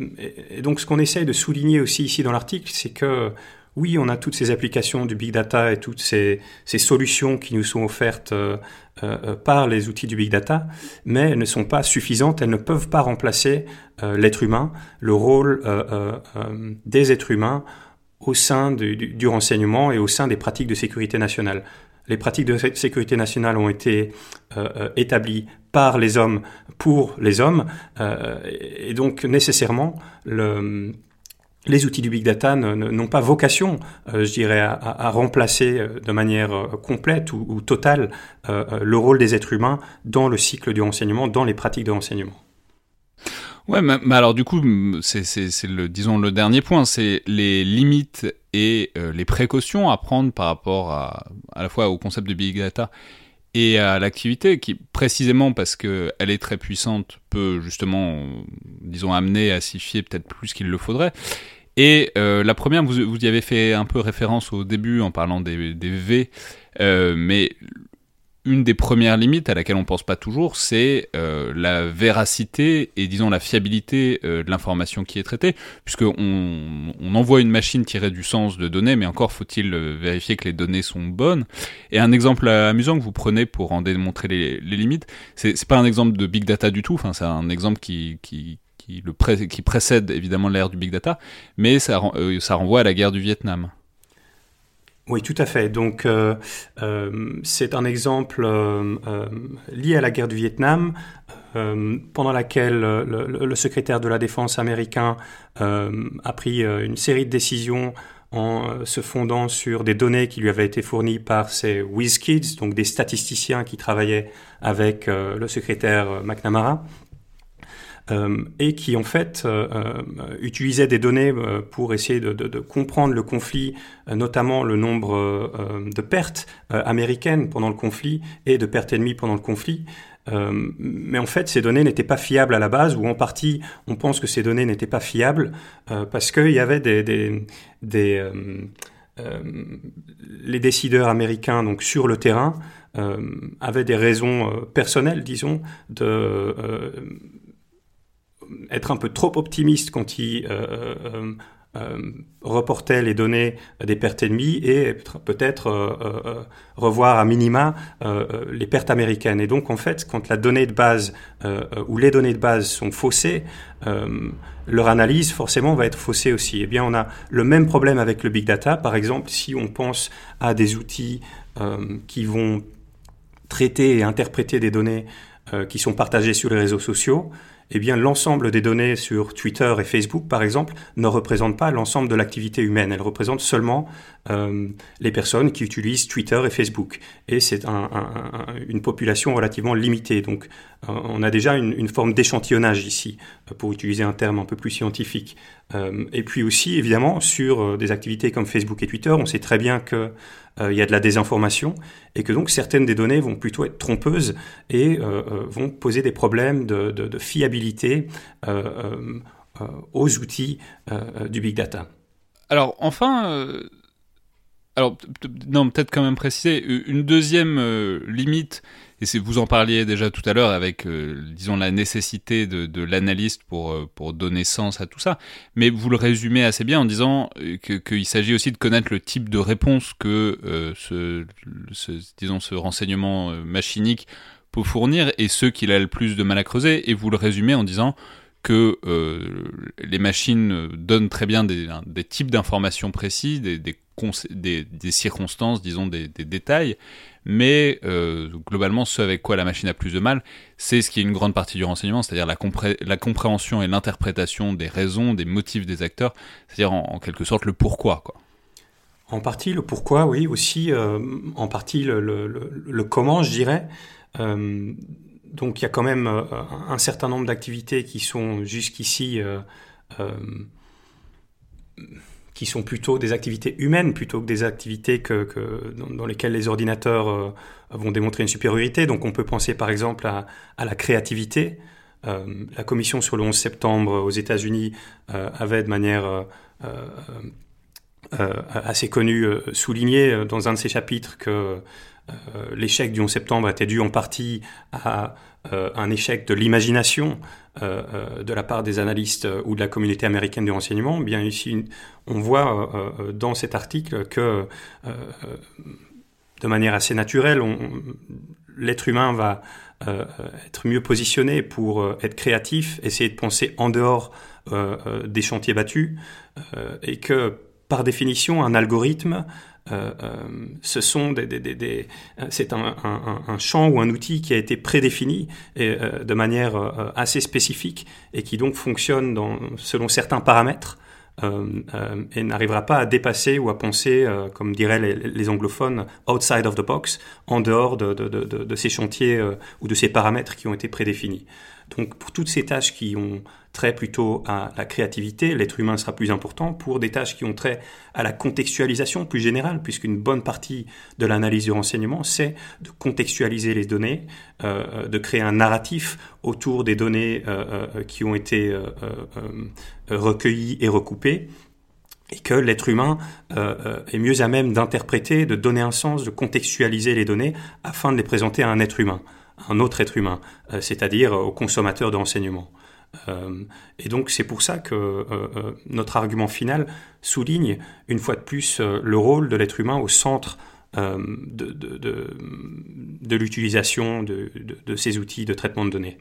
et, 0.50 0.62
donc 0.62 0.80
ce 0.80 0.86
qu'on 0.86 1.00
essaye 1.00 1.26
de 1.26 1.34
souligner 1.34 1.80
aussi 1.80 2.04
ici 2.04 2.24
dans 2.24 2.32
l'article, 2.32 2.70
c'est 2.74 2.90
que 2.90 3.32
oui, 3.76 3.98
on 3.98 4.08
a 4.08 4.18
toutes 4.18 4.36
ces 4.36 4.52
applications 4.52 5.06
du 5.06 5.16
big 5.16 5.32
data 5.32 5.72
et 5.72 5.80
toutes 5.80 6.00
ces, 6.00 6.42
solutions 6.66 7.38
qui 7.38 7.56
nous 7.56 7.64
sont 7.64 7.84
offertes 7.84 8.32
euh, 8.32 8.58
euh, 9.04 9.36
par 9.36 9.68
les 9.68 9.90
outils 9.90 10.08
du 10.08 10.16
big 10.16 10.32
data, 10.32 10.68
mais 11.04 11.32
elles 11.32 11.38
ne 11.38 11.46
sont 11.46 11.66
pas 11.66 11.84
suffisantes, 11.84 12.42
elles 12.42 12.50
ne 12.50 12.58
peuvent 12.58 12.90
pas 12.90 13.02
remplacer 13.02 13.66
l'être 14.02 14.44
humain, 14.44 14.74
le 15.00 15.14
rôle 15.14 15.64
des 16.86 17.14
êtres 17.14 17.32
humains 17.32 17.64
au 18.20 18.34
sein 18.34 18.72
du, 18.72 18.98
du, 18.98 19.28
renseignement 19.28 19.94
et 19.94 19.98
au 19.98 20.08
sein 20.08 20.28
des 20.28 20.36
pratiques 20.36 20.68
de 20.68 20.76
sécurité 20.76 21.18
nationale. 21.18 21.64
Les 22.08 22.18
pratiques 22.18 22.46
de 22.46 22.58
sécurité 22.58 23.16
nationale 23.16 23.58
ont 23.58 23.70
été 23.70 24.12
établies 24.98 25.46
par 25.76 25.98
les 25.98 26.18
hommes 26.18 26.42
pour 26.78 27.16
les 27.20 27.42
hommes. 27.42 27.66
Euh, 28.00 28.40
et 28.80 28.94
donc 28.94 29.26
nécessairement, 29.26 30.00
le, 30.24 30.94
les 31.68 31.86
outils 31.86 32.02
du 32.02 32.10
big 32.10 32.24
data 32.24 32.56
n'ont 32.56 33.08
pas 33.08 33.22
vocation, 33.22 33.80
euh, 34.14 34.26
je 34.26 34.34
dirais, 34.34 34.60
à, 34.60 35.10
remplacer 35.10 35.80
euh, 35.80 36.00
de 36.00 36.12
manière 36.12 36.68
complète 36.82 37.34
ou, 37.34 37.62
totale 37.62 38.12
le 38.48 38.98
rôle 38.98 39.18
des 39.18 39.34
êtres 39.34 39.54
humains 39.54 39.80
dans 40.04 40.28
le 40.28 40.38
cycle 40.38 40.74
du 40.74 40.82
renseignement, 40.82 41.28
dans 41.28 41.44
les 41.44 41.54
pratiques 41.54 41.86
de 41.86 41.92
renseignement. 41.92 42.34
Ouais, 43.68 43.82
mais, 43.82 44.16
alors 44.16 44.36
du 44.36 44.44
coup, 44.44 44.62
c'est 45.02 45.24
le, 45.68 45.88
disons 45.88 46.20
le 46.20 46.32
dernier 46.32 46.62
point, 46.62 46.86
c'est 46.86 47.24
les 47.26 47.64
limites 47.64 48.28
et 48.54 48.92
les 48.96 49.26
précautions 49.26 49.90
à 49.90 49.98
prendre 49.98 50.32
par 50.32 50.46
rapport 50.46 50.92
à, 50.92 51.26
à 51.54 51.64
la 51.64 51.70
fois 51.70 51.90
au 51.90 51.98
concept 51.98 52.28
de 52.28 52.34
big 52.36 52.60
data 52.60 52.92
et 53.56 53.80
à 53.80 54.00
l'activité 54.00 54.60
qui, 54.60 54.76
précisément 54.76 55.54
parce 55.54 55.78
qu'elle 55.78 56.12
est 56.20 56.42
très 56.42 56.58
puissante, 56.58 57.20
peut 57.30 57.62
justement, 57.62 58.22
disons, 58.82 59.14
amener 59.14 59.52
à 59.52 59.62
s'y 59.62 59.80
fier 59.80 60.04
peut-être 60.04 60.28
plus 60.28 60.54
qu'il 60.54 60.68
le 60.68 60.78
faudrait. 60.78 61.14
Et 61.78 62.12
euh, 62.18 62.44
la 62.44 62.54
première, 62.54 62.84
vous, 62.84 63.06
vous, 63.06 63.18
y 63.18 63.28
avez 63.28 63.42
fait 63.42 63.74
un 63.74 63.86
peu 63.86 64.00
référence 64.00 64.54
au 64.54 64.64
début 64.64 65.02
en 65.02 65.12
parlant 65.12 65.42
des, 65.42 65.74
des 65.74 65.90
V, 65.90 66.30
euh, 66.80 67.16
mais 67.18 67.52
une 68.46 68.64
des 68.64 68.76
premières 68.76 69.18
limites 69.18 69.50
à 69.50 69.56
laquelle 69.56 69.76
on 69.76 69.84
pense 69.84 70.04
pas 70.04 70.16
toujours, 70.16 70.56
c'est 70.56 71.10
euh, 71.16 71.52
la 71.56 71.88
véracité 71.88 72.92
et 72.96 73.08
disons 73.08 73.30
la 73.30 73.40
fiabilité 73.40 74.20
euh, 74.24 74.44
de 74.44 74.52
l'information 74.52 75.04
qui 75.04 75.18
est 75.18 75.24
traitée, 75.24 75.56
puisque 75.84 76.04
on, 76.04 76.94
envoie 77.16 77.42
une 77.42 77.50
machine 77.50 77.86
tirer 77.86 78.12
du 78.12 78.24
sens 78.24 78.58
de 78.58 78.68
données, 78.68 78.96
mais 78.96 79.06
encore 79.06 79.32
faut-il 79.32 79.74
euh, 79.74 79.98
vérifier 80.00 80.36
que 80.36 80.46
les 80.46 80.54
données 80.54 80.84
sont 80.84 81.02
bonnes. 81.02 81.46
Et 81.92 82.00
un 82.00 82.12
exemple 82.12 82.48
amusant 82.48 82.98
que 82.98 83.04
vous 83.04 83.12
prenez 83.12 83.46
pour 83.46 83.72
en 83.72 83.82
démontrer 83.82 84.28
les, 84.28 84.60
les 84.60 84.78
limites, 84.78 85.08
c'est 85.36 85.66
pas 85.66 85.78
un 85.78 85.86
exemple 85.86 86.16
de 86.16 86.28
big 86.28 86.46
data 86.46 86.70
du 86.70 86.84
tout, 86.84 86.94
enfin 86.94 87.14
c'est 87.14 87.26
un 87.26 87.50
exemple 87.50 87.80
qui, 87.80 88.20
qui 88.22 88.60
qui, 88.86 89.02
le 89.04 89.14
précède 89.14 90.12
évidemment 90.12 90.50
l'ère 90.50 90.70
du 90.70 90.78
big 90.78 90.92
data, 90.92 91.20
mais 91.58 91.80
ça, 91.80 92.02
ça 92.40 92.56
renvoie 92.56 92.82
à 92.82 92.84
la 92.84 92.94
guerre 92.94 93.12
du 93.12 93.20
Vietnam. 93.20 93.72
Oui, 95.08 95.22
tout 95.22 95.36
à 95.38 95.46
fait. 95.46 95.70
Donc, 95.70 96.06
euh, 96.08 96.34
euh, 96.82 97.40
c'est 97.44 97.76
un 97.76 97.86
exemple 97.86 98.44
euh, 98.44 98.96
lié 99.72 99.98
à 99.98 100.02
la 100.02 100.10
guerre 100.10 100.28
du 100.28 100.36
Vietnam, 100.36 100.94
pendant 102.14 102.34
laquelle 102.34 102.82
le, 102.82 103.56
secrétaire 103.56 104.02
de 104.02 104.10
la 104.10 104.18
défense 104.18 104.60
américain 104.60 105.16
a 105.56 106.34
pris 106.34 106.62
une 106.62 106.98
série 106.98 107.26
de 107.26 107.30
décisions 107.30 107.94
en 108.34 108.84
se 108.84 109.00
fondant 109.00 109.48
sur 109.48 109.86
des 109.86 109.94
données 109.94 110.28
qui 110.28 110.42
lui 110.42 110.50
avaient 110.50 110.66
été 110.66 110.82
fournies 110.82 111.20
par 111.20 111.50
ses 111.50 111.82
WizKids, 111.82 112.58
donc 112.58 112.74
des 112.74 112.84
statisticiens 112.84 113.64
qui 113.64 113.78
travaillaient 113.78 114.34
avec 114.62 115.08
le 115.08 115.48
secrétaire 115.48 116.26
McNamara. 116.26 116.84
Euh, 118.12 118.44
et 118.60 118.76
qui 118.76 118.96
en 118.96 119.04
fait 119.04 119.42
euh, 119.46 119.68
euh, 119.74 120.38
utilisait 120.40 120.86
des 120.86 121.00
données 121.00 121.34
pour 121.72 121.92
essayer 121.92 122.20
de, 122.20 122.60
comprendre 122.60 123.16
le 123.16 123.24
conflit, 123.24 123.74
notamment 124.08 124.64
le 124.64 124.76
nombre 124.76 125.82
de 125.94 126.02
pertes 126.02 126.46
américaines 126.70 127.50
pendant 127.50 127.70
le 127.70 127.76
conflit 127.76 128.22
et 128.46 128.58
de 128.58 128.66
pertes 128.68 128.94
ennemies 128.94 129.16
pendant 129.16 129.34
le 129.34 129.40
conflit. 129.40 129.86
Mais 130.80 131.20
en 131.20 131.26
fait, 131.26 131.48
ces 131.48 131.62
données 131.62 131.84
n'étaient 131.84 132.04
pas 132.04 132.18
fiables 132.18 132.56
à 132.56 132.60
la 132.60 132.70
base, 132.70 132.96
ou 132.96 133.08
en 133.08 133.16
partie, 133.16 133.62
on 133.88 133.96
pense 133.96 134.20
que 134.20 134.28
ces 134.28 134.44
données 134.44 134.66
n'étaient 134.66 134.88
pas 134.88 135.00
fiables 135.00 135.52
parce 136.12 136.32
qu'il 136.32 136.52
y 136.52 136.60
avait 136.60 136.80
des, 136.80 137.04
des, 137.04 137.46
des 137.82 138.24
les 140.44 140.60
décideurs 140.60 141.08
américains 141.08 141.64
donc 141.64 141.82
sur 141.82 142.08
le 142.08 142.18
terrain 142.18 142.56
avaient 143.62 143.84
des 143.84 143.96
raisons 143.96 144.68
personnelles, 144.74 145.24
disons, 145.24 145.62
de 145.90 146.56
être 148.72 148.92
un 148.92 148.98
peu 148.98 149.10
trop 149.10 149.32
optimiste 149.36 149.92
quand 149.92 150.20
il 150.20 150.46
euh, 150.46 150.96
euh, 151.06 151.34
euh, 151.76 151.98
reportait 152.42 153.02
les 153.02 153.14
données 153.14 153.58
des 153.84 153.96
pertes 153.96 154.24
ennemies 154.24 154.62
et 154.64 154.94
peut-être 154.94 155.98
revoir 156.78 157.20
à 157.20 157.26
minima 157.26 157.76
les 158.50 158.66
pertes 158.66 158.90
américaines. 158.90 159.42
Et 159.42 159.48
donc 159.48 159.70
en 159.70 159.76
fait, 159.76 160.08
quand 160.10 160.30
la 160.30 160.38
donnée 160.38 160.68
de 160.68 160.72
base 160.72 161.14
ou 161.90 161.98
les 161.98 162.12
données 162.12 162.34
de 162.34 162.40
base 162.40 162.68
sont 162.68 162.92
faussées, 162.92 163.44
leur 164.68 164.88
analyse 164.88 165.34
forcément 165.34 165.76
va 165.76 165.86
être 165.86 165.98
faussée 165.98 166.32
aussi. 166.32 166.62
Eh 166.62 166.68
bien, 166.68 166.82
on 166.82 166.94
a 166.94 167.08
le 167.30 167.44
même 167.44 167.66
problème 167.66 168.00
avec 168.00 168.24
le 168.24 168.30
big 168.30 168.46
data. 168.46 168.78
Par 168.78 168.96
exemple, 168.96 169.30
si 169.30 169.54
on 169.54 169.68
pense 169.68 170.12
à 170.40 170.54
des 170.54 170.78
outils 170.78 171.20
qui 172.08 172.24
vont 172.24 172.64
traiter 173.50 173.98
et 173.98 174.04
interpréter 174.04 174.62
des 174.62 174.72
données 174.72 175.08
qui 175.68 175.78
sont 175.78 175.94
partagées 175.94 176.34
sur 176.34 176.50
les 176.52 176.58
réseaux 176.58 176.80
sociaux, 176.80 177.32
eh 177.72 177.80
bien 177.80 177.96
l'ensemble 177.96 178.52
des 178.52 178.62
données 178.62 178.96
sur 178.96 179.34
Twitter 179.34 179.74
et 179.80 179.84
Facebook, 179.84 180.28
par 180.28 180.44
exemple, 180.44 180.74
ne 180.98 181.08
représentent 181.08 181.58
pas 181.58 181.72
l'ensemble 181.72 182.08
de 182.08 182.16
l'activité 182.16 182.62
humaine. 182.62 182.92
Elles 182.92 183.02
représentent 183.02 183.42
seulement 183.42 183.88
euh, 184.30 184.68
les 185.00 185.12
personnes 185.12 185.52
qui 185.52 185.64
utilisent 185.64 186.08
Twitter 186.08 186.42
et 186.46 186.50
Facebook. 186.50 187.00
Et 187.28 187.40
c'est 187.40 187.66
un, 187.66 187.90
un, 187.92 188.46
une 188.68 188.82
population 188.82 189.34
relativement 189.34 189.74
limitée. 189.74 190.22
Donc 190.22 190.48
on 190.88 191.24
a 191.24 191.32
déjà 191.32 191.56
une, 191.56 191.88
forme 191.88 192.14
d'échantillonnage 192.14 192.86
ici, 192.86 193.18
euh, 193.52 193.56
pour 193.56 193.72
utiliser 193.72 194.04
un 194.04 194.14
terme 194.14 194.40
un 194.40 194.46
peu 194.46 194.56
plus 194.56 194.72
scientifique. 194.72 195.36
Euh, 195.74 196.06
et 196.14 196.24
puis 196.24 196.44
aussi, 196.44 196.78
évidemment, 196.78 197.20
sur 197.20 197.78
des 197.78 197.92
activités 197.92 198.32
comme 198.32 198.46
Facebook 198.46 198.82
et 198.84 198.88
Twitter, 198.88 199.12
on 199.12 199.26
sait 199.26 199.40
très 199.40 199.58
bien 199.58 199.80
que 199.80 200.12
euh, 200.62 200.72
il 200.72 200.78
y 200.78 200.82
a 200.82 200.86
de 200.86 200.92
la 200.92 201.00
désinformation 201.00 201.76
et 202.16 202.24
que 202.24 202.32
donc 202.32 202.50
certaines 202.50 202.86
des 202.86 202.96
données 202.96 203.20
vont 203.20 203.36
plutôt 203.36 203.66
être 203.66 203.78
trompeuses 203.78 204.36
et 204.70 204.98
euh, 205.00 205.22
euh, 205.30 205.44
vont 205.48 205.70
poser 205.70 206.02
des 206.02 206.14
problèmes 206.14 206.66
de 206.66 207.18
fiabilité 207.20 208.08
aux 209.94 210.20
outils 210.20 210.60
du 211.30 211.42
big 211.42 211.56
data. 211.56 211.90
Alors 212.50 212.76
enfin, 212.80 213.48
alors 214.76 214.98
non, 215.48 215.70
peut-être 215.70 215.92
quand 215.92 216.04
même 216.04 216.16
préciser 216.16 216.64
une 216.64 217.04
deuxième 217.04 217.60
limite 218.08 218.62
et 219.02 219.20
vous 219.20 219.38
en 219.40 219.48
parliez 219.48 219.86
déjà 219.86 220.10
tout 220.10 220.22
à 220.26 220.34
l'heure 220.34 220.52
avec, 220.52 220.86
euh, 220.86 221.22
disons, 221.32 221.58
la 221.58 221.72
nécessité 221.72 222.48
de, 222.48 222.84
l'analyste 222.84 223.44
pour, 223.44 223.72
euh, 223.72 223.90
pour 223.94 224.14
donner 224.14 224.44
sens 224.44 224.80
à 224.80 224.86
tout 224.86 225.00
ça. 225.00 225.20
Mais 225.56 225.70
vous 225.70 225.90
le 225.90 225.98
résumez 225.98 226.44
assez 226.44 226.64
bien 226.64 226.80
en 226.80 226.86
disant 226.86 227.30
euh, 227.38 227.58
qu'il 227.58 228.06
s'agit 228.06 228.34
aussi 228.34 228.52
de 228.52 228.58
connaître 228.58 228.88
le 228.92 229.00
type 229.00 229.30
de 229.30 229.38
réponse 229.38 229.94
que 229.98 230.40
ce, 230.78 231.26
disons, 232.18 232.40
ce 232.40 232.56
renseignement 232.56 233.32
machinique 233.44 234.08
peut 234.52 234.64
fournir 234.64 235.12
et 235.18 235.28
ceux 235.28 235.50
qu'il 235.50 235.72
a 235.72 235.80
le 235.80 235.88
plus 235.88 236.16
de 236.16 236.24
mal 236.24 236.38
à 236.38 236.44
creuser. 236.44 236.90
Et 236.90 236.94
vous 236.94 237.10
le 237.10 237.18
résumez 237.18 237.54
en 237.54 237.64
disant 237.64 237.96
que 238.44 238.78
les 239.80 240.00
machines 240.00 240.68
donnent 240.68 241.10
très 241.10 241.26
bien 241.26 241.44
des, 241.44 241.68
types 242.08 242.32
d'informations 242.32 242.92
précises, 242.92 243.42
des, 243.42 243.58
des, 243.58 243.76
des, 244.30 244.92
circonstances, 244.92 245.62
disons, 245.62 245.88
des, 245.88 246.08
détails, 246.08 246.78
mais 247.26 247.80
euh, 247.84 248.30
globalement, 248.48 248.86
ce 248.86 249.02
avec 249.02 249.22
quoi 249.22 249.36
la 249.36 249.44
machine 249.44 249.70
a 249.70 249.74
plus 249.74 249.94
de 249.94 250.00
mal, 250.00 250.24
c'est 250.58 250.82
ce 250.82 250.92
qui 250.92 251.00
est 251.00 251.04
une 251.04 251.14
grande 251.14 251.34
partie 251.34 251.58
du 251.58 251.64
renseignement, 251.64 252.04
c'est-à-dire 252.04 252.26
la, 252.26 252.36
compréhension 252.98 253.62
et 253.62 253.68
l'interprétation 253.68 254.54
des 254.54 254.68
raisons, 254.68 255.14
des 255.14 255.26
motifs 255.26 255.66
des 255.66 255.82
acteurs, 255.82 256.14
c'est-à-dire 256.48 256.74
en, 256.74 257.00
quelque 257.00 257.24
sorte 257.24 257.46
le 257.46 257.54
pourquoi. 257.54 258.02
Quoi. 258.04 258.16
En 259.10 259.22
partie 259.22 259.54
le 259.54 259.62
pourquoi, 259.62 260.06
oui, 260.06 260.28
aussi 260.28 260.72
euh, 260.72 261.00
en 261.36 261.48
partie 261.48 261.84
le, 261.84 262.84
comment, 262.84 263.24
je 263.24 263.32
dirais. 263.32 263.68
Euh, 264.20 264.74
donc 265.34 265.60
il 265.60 265.64
y 265.64 265.66
a 265.66 265.70
quand 265.70 265.84
même 265.84 266.08
un 266.08 266.78
certain 266.78 267.10
nombre 267.10 267.26
d'activités 267.26 267.84
qui 267.84 268.00
sont 268.00 268.46
jusqu'ici 268.46 269.20
qui 272.36 272.46
sont 272.46 272.62
plutôt 272.62 273.00
des 273.00 273.14
activités 273.14 273.56
humaines 273.58 273.94
plutôt 273.94 274.20
que 274.22 274.26
des 274.26 274.44
activités 274.44 275.02
que, 275.02 275.28
dans, 275.78 276.06
lesquelles 276.06 276.34
les 276.34 276.48
ordinateurs 276.48 277.08
euh, 277.08 277.34
vont 277.72 277.92
démontrer 277.92 278.24
une 278.24 278.30
supériorité. 278.30 278.86
Donc 278.86 279.06
on 279.06 279.12
peut 279.12 279.24
penser 279.24 279.56
par 279.56 279.70
exemple 279.70 280.06
à, 280.06 280.28
la 280.64 280.76
créativité. 280.76 281.58
Euh, 282.06 282.46
la 282.56 282.64
commission 282.64 283.02
sur 283.02 283.18
le 283.18 283.24
11 283.24 283.36
septembre 283.36 283.94
aux 283.94 284.12
États-Unis 284.12 284.74
euh, 285.12 285.30
avait 285.34 285.64
de 285.64 285.70
manière 285.70 286.26
assez 288.52 288.90
connue 288.90 289.28
souligné 289.52 290.26
dans 290.26 290.48
un 290.48 290.54
de 290.54 290.58
ses 290.58 290.70
chapitres 290.70 291.18
que 291.18 291.60
l'échec 292.54 292.92
du 292.92 293.02
11 293.02 293.12
septembre 293.12 293.50
était 293.50 293.66
dû 293.66 293.80
en 293.82 293.90
partie 293.90 294.42
à 294.72 295.16
un 295.52 295.90
échec 295.90 296.28
de 296.28 296.34
l'imagination 296.34 297.20
euh, 297.62 297.84
euh, 297.94 298.24
de 298.24 298.34
la 298.34 298.44
part 298.44 298.64
des 298.64 298.80
analystes 298.80 299.24
euh, 299.24 299.42
ou 299.46 299.56
de 299.56 299.62
la 299.62 299.70
communauté 299.70 300.06
américaine 300.06 300.44
du 300.44 300.52
renseignement, 300.52 301.00
bien 301.00 301.22
ici, 301.22 301.64
on 302.06 302.20
voit 302.20 302.92
dans 303.14 303.34
cet 303.34 303.56
article 303.56 304.06
que, 304.06 304.46
de 306.42 306.48
manière 306.48 306.74
assez 306.74 306.94
naturelle, 306.94 307.42
l'être 308.58 308.90
humain 308.90 309.14
va 309.14 309.42
être 310.46 310.68
mieux 310.68 310.84
positionné 310.84 311.42
pour 311.42 311.96
être 312.04 312.16
créatif, 312.16 312.80
essayer 312.84 313.10
de 313.10 313.16
penser 313.16 313.56
en 313.58 313.70
dehors 313.70 314.12
des 315.06 315.22
chantiers 315.24 315.56
battus, 315.56 315.98
et 316.84 317.00
que, 317.00 317.40
par 317.70 317.84
définition, 317.84 318.44
un 318.44 318.54
algorithme 318.54 319.26
euh, 319.72 319.92
euh, 320.04 320.14
ce 320.62 320.80
sont 320.80 321.12
des, 321.12 321.26
des, 321.26 321.40
des, 321.40 321.56
des 321.56 321.88
c'est 322.30 322.54
un, 322.54 322.76
un, 322.84 323.24
un, 323.28 323.38
champ 323.40 323.68
ou 323.68 323.82
un 323.82 323.90
outil 323.90 324.22
qui 324.22 324.34
a 324.36 324.38
été 324.38 324.58
prédéfini 324.58 325.28
et, 325.56 325.76
euh, 325.82 326.04
de 326.04 326.14
manière 326.14 326.56
euh, 326.56 326.92
assez 326.96 327.20
spécifique 327.20 327.88
et 328.14 328.22
qui 328.22 328.38
donc 328.38 328.54
fonctionne 328.54 329.16
dans, 329.16 329.40
selon 329.58 329.88
certains 329.88 330.22
paramètres 330.22 330.78
euh, 331.24 331.64
et 332.14 332.22
n'arrivera 332.22 332.64
pas 332.64 332.78
à 332.78 332.86
dépasser 332.86 333.40
ou 333.40 333.50
à 333.50 333.58
penser, 333.58 334.06
comme 334.36 334.56
diraient 334.56 334.80
les, 334.80 334.94
les, 334.94 335.30
anglophones, 335.30 335.88
outside 336.08 336.46
of 336.46 336.54
the 336.54 336.62
box, 336.62 337.00
en 337.26 337.42
dehors 337.42 337.76
de, 337.76 337.94
de, 337.96 338.08
de, 338.08 338.24
de 338.24 338.56
ces 338.56 338.70
chantiers 338.70 339.20
ou 339.62 339.68
de 339.68 339.74
ces 339.74 339.90
paramètres 339.90 340.36
qui 340.36 340.48
ont 340.48 340.54
été 340.54 340.68
prédéfinis. 340.68 341.26
Donc 341.70 341.96
pour 341.96 342.12
toutes 342.12 342.30
ces 342.30 342.46
tâches 342.46 342.74
qui 342.74 342.96
ont 342.96 343.22
trait 343.56 343.74
plutôt 343.74 344.24
à 344.28 344.52
la 344.58 344.66
créativité, 344.66 345.34
l'être 345.34 345.60
humain 345.60 345.78
sera 345.78 345.96
plus 345.96 346.12
important. 346.12 346.54
Pour 346.54 346.80
des 346.80 346.92
tâches 346.92 347.18
qui 347.18 347.24
ont 347.24 347.34
trait 347.34 347.60
à 347.94 348.04
la 348.04 348.12
contextualisation 348.12 349.06
plus 349.06 349.22
générale, 349.22 349.62
puisqu'une 349.64 349.98
bonne 349.98 350.22
partie 350.22 350.68
de 351.00 351.06
l'analyse 351.06 351.46
du 351.46 351.52
renseignement, 351.52 352.04
c'est 352.04 352.36
de 352.62 352.70
contextualiser 352.78 353.54
les 353.54 353.66
données, 353.66 354.06
euh, 354.44 354.88
de 354.88 354.98
créer 354.98 355.22
un 355.22 355.32
narratif 355.32 355.98
autour 356.22 356.64
des 356.64 356.76
données 356.76 357.24
euh, 357.28 357.68
euh 357.76 357.84
qui 357.84 358.04
ont 358.04 358.16
été 358.16 358.56
recueillies 359.90 360.58
et 360.60 360.68
recoupées 360.68 361.30
et 362.12 362.20
que 362.20 362.34
l'être 362.34 362.68
humain 362.70 362.98
est 363.32 363.98
mieux 363.98 364.22
à 364.22 364.28
même 364.28 364.54
d'interpréter, 364.54 365.26
de 365.26 365.36
donner 365.36 365.62
un 365.62 365.72
sens, 365.72 366.04
de 366.04 366.10
contextualiser 366.10 366.94
les 366.94 367.06
données 367.06 367.34
afin 367.64 367.92
de 367.92 367.98
les 367.98 368.04
présenter 368.04 368.44
à 368.44 368.50
un 368.50 368.60
être 368.60 368.80
humain, 368.80 369.02
un 369.50 369.60
autre 369.60 369.82
être 369.82 369.98
humain, 369.98 370.22
c'est-à-dire 370.62 371.14
au 371.14 371.32
consommateur 371.32 371.92
de 371.92 371.98
renseignements. 371.98 372.52
Euh, 373.08 373.44
et 373.80 373.90
donc 373.90 374.10
c'est 374.10 374.24
pour 374.24 374.42
ça 374.42 374.58
que 374.58 374.76
euh, 374.76 375.04
euh, 375.12 375.52
notre 375.68 375.98
argument 375.98 376.28
final 376.28 376.68
souligne 377.02 377.60
une 377.88 378.00
fois 378.00 378.16
de 378.16 378.22
plus 378.22 378.60
le 378.60 378.98
rôle 378.98 379.30
de 379.30 379.36
l'être 379.36 379.60
humain 379.60 379.78
au 379.78 379.88
centre 379.88 380.38
de, 380.76 381.56
l'utilisation 383.16 384.04
de, 384.04 384.76
ces 384.76 384.98
outils 384.98 385.24
de 385.26 385.34
traitement 385.34 385.64
de 385.66 385.70
données. 385.70 385.98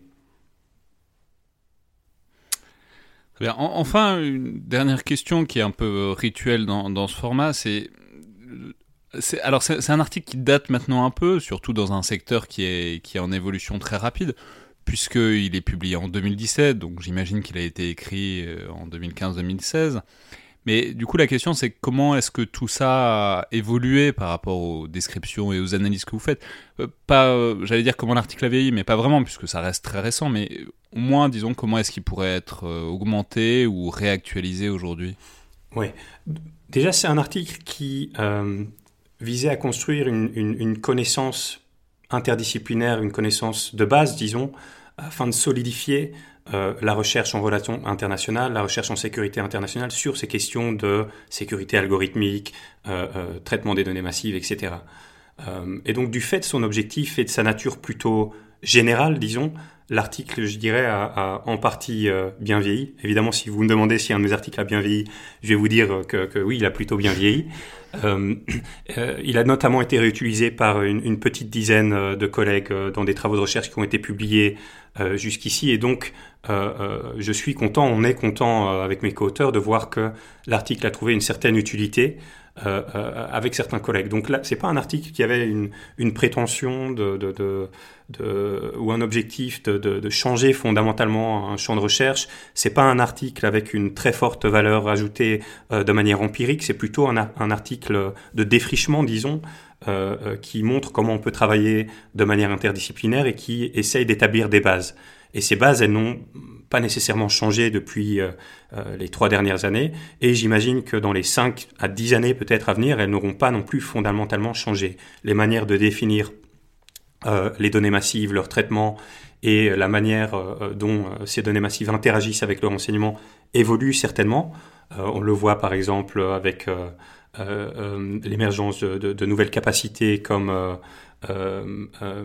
Enfin, 3.57 4.21
une 4.21 4.61
dernière 4.61 5.05
question 5.05 5.45
qui 5.45 5.61
est 5.61 5.63
un 5.63 5.71
peu 5.71 6.13
rituelle 6.17 6.67
dans 6.67 7.07
ce 7.07 7.15
format, 7.15 7.53
c'est 7.53 7.91
alors 9.43 9.63
c'est 9.63 9.91
un 9.91 10.01
article 10.01 10.31
qui 10.31 10.37
date 10.37 10.71
maintenant 10.71 11.05
un 11.05 11.11
peu, 11.11 11.41
surtout 11.41 11.73
dans 11.73 11.93
un 11.93 12.03
secteur 12.03 12.49
qui 12.49 12.65
est, 12.65 13.03
qui 13.03 13.17
est 13.17 13.21
en 13.21 13.33
évolution 13.33 13.79
très 13.79 13.97
rapide 13.97 14.35
puisqu'il 14.85 15.55
est 15.55 15.61
publié 15.61 15.97
en 15.97 16.09
2017, 16.09 16.79
donc 16.79 17.01
j'imagine 17.01 17.43
qu'il 17.43 17.59
a 17.59 17.63
été 17.63 17.89
écrit 17.89 18.45
euh, 18.47 18.69
en 18.71 18.87
2015-2016. 18.87 20.01
Mais 20.67 20.95
du 20.95 21.05
coup, 21.05 21.19
la 21.19 21.27
question, 21.27 21.53
c'est 21.53 21.71
comment 21.71 22.17
est-ce 22.17 22.31
que 22.31 22.41
tout 22.41 22.69
ça 22.69 23.41
a 23.41 23.47
évolué 23.53 24.13
par 24.13 24.31
rapport 24.31 24.59
aux 24.59 24.89
descriptions 24.89 25.53
et 25.53 25.61
aux 25.61 25.75
analyses 25.75 26.07
que 26.07 26.13
vous 26.13 26.19
faites? 26.19 26.43
Euh, 26.81 26.87
Pas, 27.07 27.27
euh, 27.27 27.67
j'allais 27.67 27.83
dire 27.83 27.97
comment 27.97 28.15
l'article 28.15 28.47
a 28.47 28.49
vieilli, 28.49 28.73
mais 28.73 28.85
pas 28.85 28.97
vraiment, 28.97 29.23
puisque 29.23 29.47
ça 29.47 29.61
reste 29.61 29.85
très 29.85 30.01
récent, 30.01 30.31
mais 30.31 30.61
au 30.93 31.01
moins, 31.01 31.29
disons, 31.29 31.53
comment 31.53 31.77
est-ce 31.79 31.91
qu'il 31.91 32.03
pourrait 32.03 32.35
être 32.35 32.67
augmenté 32.67 33.67
ou 33.67 33.91
réactualisé 33.91 34.71
aujourd'hui? 34.71 35.17
Oui. 35.77 35.89
Déjà, 36.71 36.93
c'est 36.93 37.09
un 37.09 37.19
article 37.19 37.59
qui 37.65 38.11
visait 39.25 39.49
à 39.49 39.57
construire 39.57 40.09
une, 40.09 40.79
connaissance 40.79 41.61
interdisciplinaire, 42.11 43.03
une 43.03 43.13
connaissance 43.13 43.75
de 43.75 43.85
base, 43.85 44.17
disons, 44.17 44.53
afin 44.97 45.27
de 45.27 45.33
solidifier 45.33 46.13
euh, 46.53 46.75
la 46.83 46.93
recherche 46.93 47.35
en 47.35 47.41
relations 47.41 47.85
internationales, 47.87 48.53
la 48.53 48.63
recherche 48.63 48.91
en 48.91 48.97
sécurité 48.97 49.41
internationale 49.41 49.91
sur 49.91 50.17
ces 50.17 50.27
questions 50.27 50.73
de 50.73 51.07
sécurité 51.31 51.79
algorithmique, 51.79 52.53
euh, 52.87 53.09
euh, 53.17 53.39
traitement 53.45 53.75
des 53.75 53.83
données 53.83 54.03
massives, 54.03 54.37
etc. 54.37 54.75
et 55.85 55.93
donc 55.95 56.13
du 56.13 56.21
fait 56.21 56.39
de 56.39 56.45
son 56.45 56.63
objectif 56.63 57.19
et 57.19 57.25
de 57.25 57.29
sa 57.29 57.43
nature 57.43 57.79
plutôt 57.79 58.33
générale, 58.63 59.19
disons, 59.19 59.53
l'article, 59.91 60.45
je 60.45 60.59
dirais, 60.59 60.87
a, 60.87 61.43
en 61.47 61.59
partie 61.59 62.09
bien 62.41 62.61
vieilli. 62.61 62.95
Évidemment, 63.03 63.33
si 63.33 63.49
vous 63.49 63.63
me 63.63 63.69
demandez 63.69 63.99
si 63.99 64.13
un 64.13 64.19
de 64.19 64.25
mes 64.25 64.33
articles 64.33 64.59
a 64.61 64.65
bien 64.65 64.81
vieilli, 64.81 65.05
je 65.43 65.51
vais 65.51 65.55
vous 65.55 65.69
dire 65.69 66.03
que, 66.09 66.27
que 66.27 66.39
oui, 66.39 66.57
il 66.57 66.65
a 66.65 66.71
plutôt 66.71 66.97
bien 66.97 67.13
vieilli. 67.13 67.47
Euh, 68.03 68.35
euh, 68.99 69.19
il 69.23 69.39
a 69.39 69.45
notamment 69.45 69.81
été 69.81 69.99
réutilisé 69.99 70.51
par 70.51 70.83
une, 70.83 71.19
petite 71.19 71.51
dizaine 71.51 71.93
euh, 71.93 72.17
de 72.17 72.27
collègues 72.27 72.73
dans 72.95 73.05
des 73.05 73.15
travaux 73.15 73.37
de 73.37 73.41
recherche 73.41 73.71
qui 73.71 73.79
ont 73.79 73.85
été 73.85 73.99
publiés 73.99 74.57
jusqu'ici. 75.17 75.73
Et 75.73 75.79
donc, 75.79 76.13
je 76.49 77.33
suis 77.33 77.55
content, 77.55 77.87
on 77.87 78.05
est 78.05 78.15
content 78.15 78.81
avec 78.81 79.03
mes 79.03 79.13
co-auteurs 79.13 79.53
de 79.53 79.59
voir 79.59 79.91
que 79.91 80.11
l'article 80.47 80.87
a 80.87 80.91
trouvé 80.91 81.13
une 81.13 81.21
certaine 81.21 81.57
utilité. 81.57 82.19
Euh, 82.65 82.83
euh, 82.95 83.27
avec 83.33 83.53
certains 83.53 83.81
collègues. 83.81 84.07
Donc 84.07 84.29
là, 84.29 84.39
c'est 84.45 84.55
pas 84.55 84.69
un 84.69 84.77
article 84.77 85.11
qui 85.11 85.25
avait 85.25 85.45
une, 85.45 85.71
une 85.99 86.15
prétention 86.15 86.93
de, 86.93 87.17
de, 87.17 87.33
de, 87.33 87.69
de, 88.11 88.73
ou 88.79 88.93
un 88.93 89.01
objectif 89.01 89.61
de, 89.65 90.09
changer 90.09 90.53
fondamentalement 90.53 91.51
un 91.51 91.57
champ 91.57 91.75
de 91.75 91.81
recherche. 91.81 92.29
C'est 92.55 92.71
pas 92.73 92.85
un 92.85 93.01
article 93.01 93.45
avec 93.45 93.75
une 93.75 93.93
très 93.93 94.13
forte 94.13 94.47
valeur 94.47 94.87
ajoutée 94.87 95.43
euh, 95.73 95.83
de 95.83 95.91
manière 95.91 96.23
empirique. 96.23 96.63
C'est 96.63 96.79
plutôt 96.79 97.09
un, 97.09 97.17
un, 97.17 97.51
article 97.51 98.13
de 98.35 98.45
défrichement, 98.45 99.03
disons, 99.03 99.43
euh, 99.89 100.37
qui 100.37 100.63
montre 100.63 100.93
comment 100.93 101.15
on 101.15 101.19
peut 101.19 101.33
travailler 101.33 101.89
de 102.15 102.25
manière 102.25 102.53
interdisciplinaire 102.53 103.27
et 103.27 103.35
qui 103.35 103.73
essaye 103.75 104.07
d'établir 104.07 104.49
des 104.49 104.61
bases. 104.61 104.95
Et 105.35 105.41
ces 105.41 105.57
bases, 105.57 105.83
elles 105.83 105.93
n'ont 105.93 106.21
pas 106.71 106.81
nécessairement 106.81 107.29
changé 107.29 107.71
depuis 107.71 108.21
euh, 108.21 108.31
euh, 108.73 108.97
les 108.97 109.09
trois 109.09 109.29
dernières 109.29 109.65
années. 109.65 109.93
Et 110.21 110.35
j'imagine 110.35 110.83
que 110.83 110.97
dans 110.97 111.13
les 111.13 111.23
cinq 111.23 111.69
à 111.79 111.89
dix 111.89 112.15
années 112.15 112.35
peut-être 112.35 112.69
à 112.69 112.75
venir, 112.75 113.01
elles 113.01 113.11
n'auront 113.11 113.35
pas 113.35 113.51
non 113.51 113.63
plus 113.63 113.81
fondamentalement 113.81 114.55
changé. 114.55 114.97
Les 115.23 115.35
manières 115.35 115.67
de 115.67 115.77
définir 115.77 116.33
euh, 117.27 117.51
les 117.59 117.71
données 117.71 117.91
massives, 117.91 118.33
leur 118.33 118.49
traitement 118.49 118.97
et 119.43 119.71
la 119.71 119.89
manière 119.89 120.33
dont 120.75 121.05
ces 121.27 121.43
données 121.43 121.61
massives 121.61 121.91
interagissent 121.91 122.43
avec 122.43 122.63
le 122.63 122.69
renseignement 122.69 123.21
évoluent 123.53 123.93
certainement. 123.93 124.55
on 124.97 125.21
le 125.21 125.33
voit 125.33 125.59
par 125.59 125.75
exemple 125.75 126.23
avec 126.23 126.67
l'émergence 128.25 128.83
de, 128.83 129.27
nouvelles 129.27 129.51
capacités 129.51 130.23
comme 130.23 130.79
euh, 131.31 132.25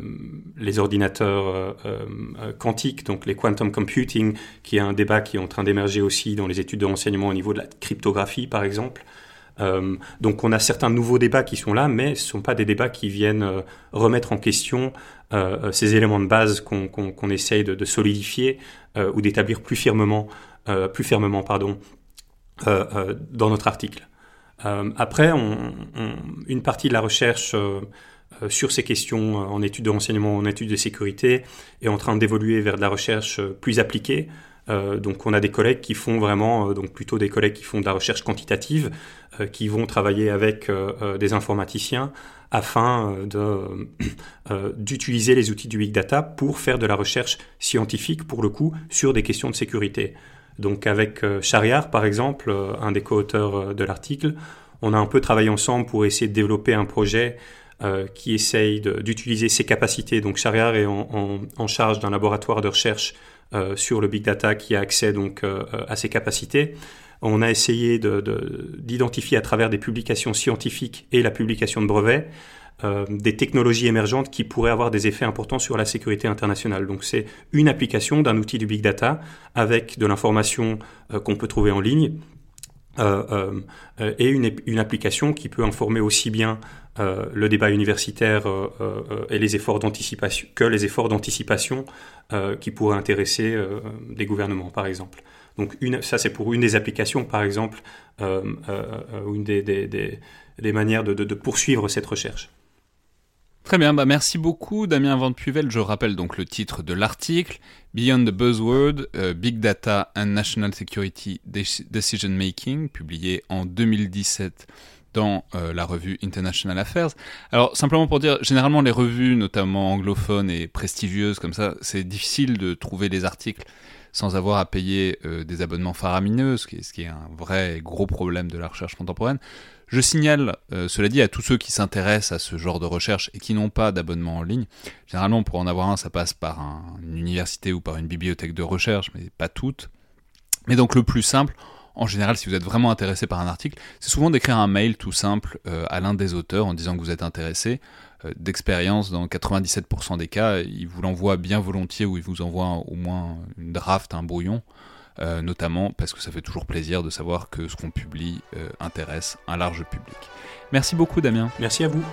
les 0.57 0.79
ordinateurs 0.79 1.77
euh, 1.85 2.53
quantiques, 2.57 3.05
donc 3.05 3.25
les 3.25 3.35
quantum 3.35 3.71
computing, 3.71 4.35
qui 4.63 4.77
est 4.77 4.81
un 4.81 4.93
débat 4.93 5.21
qui 5.21 5.37
est 5.37 5.39
en 5.39 5.47
train 5.47 5.63
d'émerger 5.63 6.01
aussi 6.01 6.35
dans 6.35 6.47
les 6.47 6.59
études 6.59 6.79
de 6.79 6.85
renseignement 6.85 7.27
au 7.29 7.33
niveau 7.33 7.53
de 7.53 7.59
la 7.59 7.65
cryptographie, 7.65 8.47
par 8.47 8.63
exemple. 8.63 9.03
donc 10.21 10.45
on 10.45 10.53
a 10.53 10.59
certains 10.59 10.89
nouveaux 10.89 11.19
débats 11.19 11.43
qui 11.43 11.57
sont 11.57 11.73
là, 11.73 11.89
mais 11.89 12.15
ce 12.15 12.23
ne 12.23 12.29
sont 12.29 12.41
pas 12.41 12.55
des 12.55 12.63
débats 12.63 12.87
qui 12.87 13.09
viennent 13.09 13.45
remettre 13.91 14.31
en 14.31 14.37
question 14.37 14.93
ces 15.71 15.95
éléments 15.95 16.21
de 16.21 16.27
base 16.27 16.61
qu'on 16.61 17.29
essaye 17.29 17.65
de, 17.65 17.85
solidifier 17.85 18.57
ou 19.13 19.21
d'établir 19.21 19.59
plus 19.61 19.75
fermement, 19.75 20.29
plus 20.93 21.03
fermement 21.03 21.43
pardon, 21.43 21.77
dans 22.65 23.49
notre 23.49 23.67
article. 23.67 24.07
après, 24.97 25.33
une 26.47 26.61
partie 26.61 26.87
de 26.89 26.93
la 26.93 27.01
recherche 27.01 27.53
euh, 27.53 27.81
sur 28.47 28.71
ces 28.71 28.83
questions 28.83 29.41
euh, 29.41 29.45
en 29.45 29.61
études 29.61 29.85
de 29.85 29.89
renseignement, 29.89 30.37
en 30.37 30.45
études 30.45 30.69
de 30.69 30.75
sécurité, 30.75 31.43
est 31.81 31.87
en 31.87 31.97
train 31.97 32.15
d'évoluer 32.15 32.61
vers 32.61 32.75
de 32.75 32.81
la 32.81 32.89
recherche 32.89 33.39
euh, 33.39 33.57
plus 33.59 33.79
appliquée. 33.79 34.27
donc 35.01 35.25
on 35.25 35.33
a 35.33 35.39
des 35.39 35.49
collègues 35.49 35.81
qui 35.81 35.95
font 35.95 36.19
vraiment, 36.19 36.73
donc 36.73 36.93
plutôt 36.93 37.17
des 37.17 37.27
collègues 37.27 37.53
qui 37.53 37.63
font 37.63 37.79
de 37.81 37.85
la 37.85 37.91
recherche 37.91 38.21
quantitative, 38.21 38.91
qui 39.51 39.67
vont 39.67 39.87
travailler 39.87 40.29
avec 40.29 40.69
des 41.19 41.33
informaticiens 41.33 42.11
afin 42.51 43.17
d'utiliser 44.77 45.33
les 45.33 45.49
outils 45.49 45.67
du 45.67 45.79
big 45.79 45.91
data 45.91 46.21
pour 46.21 46.59
faire 46.59 46.77
de 46.77 46.85
la 46.85 46.93
recherche 46.93 47.39
scientifique, 47.57 48.27
pour 48.27 48.43
le 48.43 48.49
coup, 48.49 48.71
sur 48.91 49.11
des 49.11 49.23
questions 49.23 49.49
de 49.49 49.55
sécurité. 49.55 50.13
Donc 50.59 50.85
avec 50.85 51.25
Chariar, 51.41 51.89
par 51.89 52.05
exemple, 52.05 52.53
un 52.79 52.91
des 52.91 53.01
co-auteurs 53.01 53.73
de 53.73 53.83
l'article, 53.83 54.35
on 54.83 54.93
a 54.93 54.99
un 54.99 55.07
peu 55.07 55.19
travaillé 55.19 55.49
ensemble 55.49 55.87
pour 55.87 56.05
essayer 56.05 56.27
de 56.27 56.33
développer 56.33 56.75
un 56.75 56.85
projet 56.85 57.37
euh, 57.81 58.07
qui 58.13 58.33
essaye 58.33 58.81
d'utiliser 58.81 59.47
ses 59.47 59.63
capacités. 59.63 60.19
Donc 60.19 60.35
Shariar 60.35 60.75
est 60.75 60.85
en, 60.85 61.67
charge 61.67 62.01
d'un 62.01 62.09
laboratoire 62.09 62.59
de 62.59 62.67
recherche 62.67 63.13
euh, 63.53 63.77
sur 63.77 64.01
le 64.01 64.09
big 64.09 64.21
data 64.21 64.53
qui 64.53 64.75
a 64.75 64.81
accès 64.81 65.13
donc 65.13 65.45
euh, 65.45 65.63
à 65.87 65.95
ses 65.95 66.09
capacités. 66.09 66.75
On 67.21 67.41
a 67.41 67.49
essayé 67.49 67.97
d'identifier 67.97 69.37
de, 69.37 69.39
à 69.39 69.41
travers 69.41 69.69
des 69.69 69.77
publications 69.77 70.33
scientifiques 70.33 71.07
et 71.13 71.21
la 71.21 71.31
publication 71.31 71.81
de 71.81 71.87
brevets 71.87 72.29
des 73.09 73.35
technologies 73.37 73.87
émergentes 73.87 74.29
qui 74.29 74.43
pourraient 74.43 74.71
avoir 74.71 74.91
des 74.91 75.07
effets 75.07 75.25
importants 75.25 75.59
sur 75.59 75.77
la 75.77 75.85
sécurité 75.85 76.27
internationale. 76.27 76.85
Donc 76.85 77.05
c'est 77.05 77.27
une 77.53 77.69
application 77.69 78.21
d'un 78.21 78.37
outil 78.37 78.57
du 78.57 78.65
big 78.65 78.81
data 78.81 79.21
avec 79.55 79.97
de 79.99 80.05
l'information 80.05 80.79
qu'on 81.23 81.35
peut 81.35 81.47
trouver 81.47 81.71
en 81.71 81.79
ligne 81.81 82.19
et 82.97 84.27
une, 84.29 84.79
application 84.79 85.33
qui 85.33 85.49
peut 85.49 85.63
informer 85.63 85.99
aussi 85.99 86.29
bien 86.29 86.57
euh, 86.99 87.25
le 87.33 87.49
débat 87.49 87.69
universitaire 87.69 88.47
et 89.29 89.39
les 89.39 89.55
efforts 89.55 89.79
d'anticipation 89.79 90.47
que 90.55 90.63
les 90.63 90.85
efforts 90.85 91.09
d'anticipation 91.09 91.85
qui 92.59 92.71
pourraient 92.71 92.97
intéresser 92.97 93.57
des 94.09 94.25
gouvernements, 94.25 94.69
par 94.69 94.85
exemple. 94.85 95.23
Donc 95.57 95.77
ça, 96.01 96.17
c'est 96.17 96.31
pour 96.31 96.53
une 96.53 96.61
des 96.61 96.75
applications, 96.75 97.25
par 97.25 97.43
exemple, 97.43 97.81
une 98.19 99.43
des, 99.43 100.19
manières 100.71 101.03
de, 101.03 101.33
poursuivre 101.33 101.87
cette 101.87 102.05
recherche. 102.05 102.49
Très 103.63 103.77
bien, 103.77 103.93
bah 103.93 104.05
merci 104.05 104.39
beaucoup 104.39 104.87
Damien 104.87 105.15
Van 105.15 105.31
Puvel. 105.31 105.69
Je 105.69 105.77
rappelle 105.77 106.15
donc 106.15 106.37
le 106.37 106.45
titre 106.45 106.81
de 106.81 106.93
l'article 106.93 107.59
Beyond 107.93 108.25
the 108.25 108.31
Buzzword, 108.31 109.07
euh, 109.15 109.35
Big 109.35 109.59
Data 109.59 110.11
and 110.15 110.27
National 110.27 110.73
Security 110.73 111.39
Decision 111.45 112.29
Making, 112.29 112.89
publié 112.89 113.43
en 113.49 113.65
2017 113.65 114.65
dans 115.13 115.45
euh, 115.55 115.73
la 115.73 115.85
revue 115.85 116.17
International 116.23 116.77
Affairs. 116.77 117.09
Alors 117.51 117.75
simplement 117.75 118.07
pour 118.07 118.19
dire, 118.19 118.37
généralement 118.41 118.81
les 118.81 118.91
revues, 118.91 119.35
notamment 119.35 119.93
anglophones 119.93 120.49
et 120.49 120.67
prestigieuses 120.67 121.39
comme 121.39 121.53
ça, 121.53 121.75
c'est 121.81 122.03
difficile 122.03 122.57
de 122.57 122.73
trouver 122.73 123.09
les 123.09 123.25
articles 123.25 123.63
sans 124.11 124.35
avoir 124.35 124.57
à 124.57 124.65
payer 124.65 125.19
euh, 125.25 125.43
des 125.43 125.61
abonnements 125.61 125.93
faramineux, 125.93 126.57
ce 126.57 126.67
qui, 126.67 126.77
est, 126.77 126.81
ce 126.81 126.93
qui 126.93 127.03
est 127.03 127.07
un 127.07 127.29
vrai 127.37 127.79
gros 127.83 128.07
problème 128.07 128.49
de 128.49 128.57
la 128.57 128.67
recherche 128.67 128.95
contemporaine. 128.95 129.39
Je 129.87 130.01
signale, 130.01 130.55
euh, 130.71 130.87
cela 130.87 131.09
dit, 131.09 131.21
à 131.21 131.27
tous 131.27 131.41
ceux 131.41 131.57
qui 131.57 131.71
s'intéressent 131.71 132.33
à 132.33 132.39
ce 132.39 132.57
genre 132.57 132.79
de 132.79 132.85
recherche 132.85 133.31
et 133.33 133.39
qui 133.39 133.53
n'ont 133.53 133.69
pas 133.69 133.91
d'abonnement 133.91 134.37
en 134.37 134.43
ligne. 134.43 134.65
Généralement, 135.07 135.43
pour 135.43 135.59
en 135.59 135.67
avoir 135.67 135.89
un, 135.89 135.97
ça 135.97 136.09
passe 136.09 136.33
par 136.33 136.59
une 137.01 137.17
université 137.17 137.73
ou 137.73 137.81
par 137.81 137.97
une 137.97 138.07
bibliothèque 138.07 138.53
de 138.53 138.63
recherche, 138.63 139.11
mais 139.15 139.29
pas 139.37 139.49
toutes. 139.49 139.89
Mais 140.67 140.75
donc 140.75 140.93
le 140.93 141.03
plus 141.03 141.23
simple, 141.23 141.55
en 141.99 142.07
général, 142.07 142.37
si 142.37 142.49
vous 142.49 142.55
êtes 142.55 142.63
vraiment 142.63 142.89
intéressé 142.89 143.27
par 143.27 143.39
un 143.39 143.47
article, 143.47 143.79
c'est 143.99 144.09
souvent 144.09 144.31
d'écrire 144.31 144.57
un 144.57 144.67
mail 144.67 144.97
tout 144.97 145.11
simple 145.11 145.59
à 145.89 145.99
l'un 145.99 146.15
des 146.15 146.33
auteurs 146.33 146.65
en 146.65 146.73
disant 146.73 146.95
que 146.95 147.01
vous 147.01 147.11
êtes 147.11 147.21
intéressé. 147.21 147.79
D'expérience, 148.37 149.11
dans 149.11 149.27
97% 149.27 150.17
des 150.17 150.27
cas, 150.27 150.59
il 150.59 150.87
vous 150.87 151.01
l'envoie 151.01 151.37
bien 151.37 151.59
volontiers 151.59 152.05
ou 152.05 152.17
il 152.17 152.23
vous 152.23 152.41
envoie 152.41 152.65
au 152.87 152.95
moins 152.95 153.37
une 153.57 153.71
draft, 153.73 154.13
un 154.13 154.23
brouillon. 154.23 154.61
notamment 155.19 155.91
parce 155.91 156.13
que 156.13 156.21
ça 156.21 156.31
fait 156.31 156.41
toujours 156.41 156.65
plaisir 156.65 157.03
de 157.03 157.09
savoir 157.09 157.49
que 157.49 157.67
ce 157.67 157.75
qu'on 157.75 157.91
publie 157.91 158.41
intéresse 158.79 159.37
un 159.47 159.57
large 159.57 159.83
public. 159.85 160.17
Merci 160.71 160.95
beaucoup 160.95 161.21
Damien. 161.21 161.51
Merci 161.59 161.83
à 161.83 161.87
vous. 161.87 162.03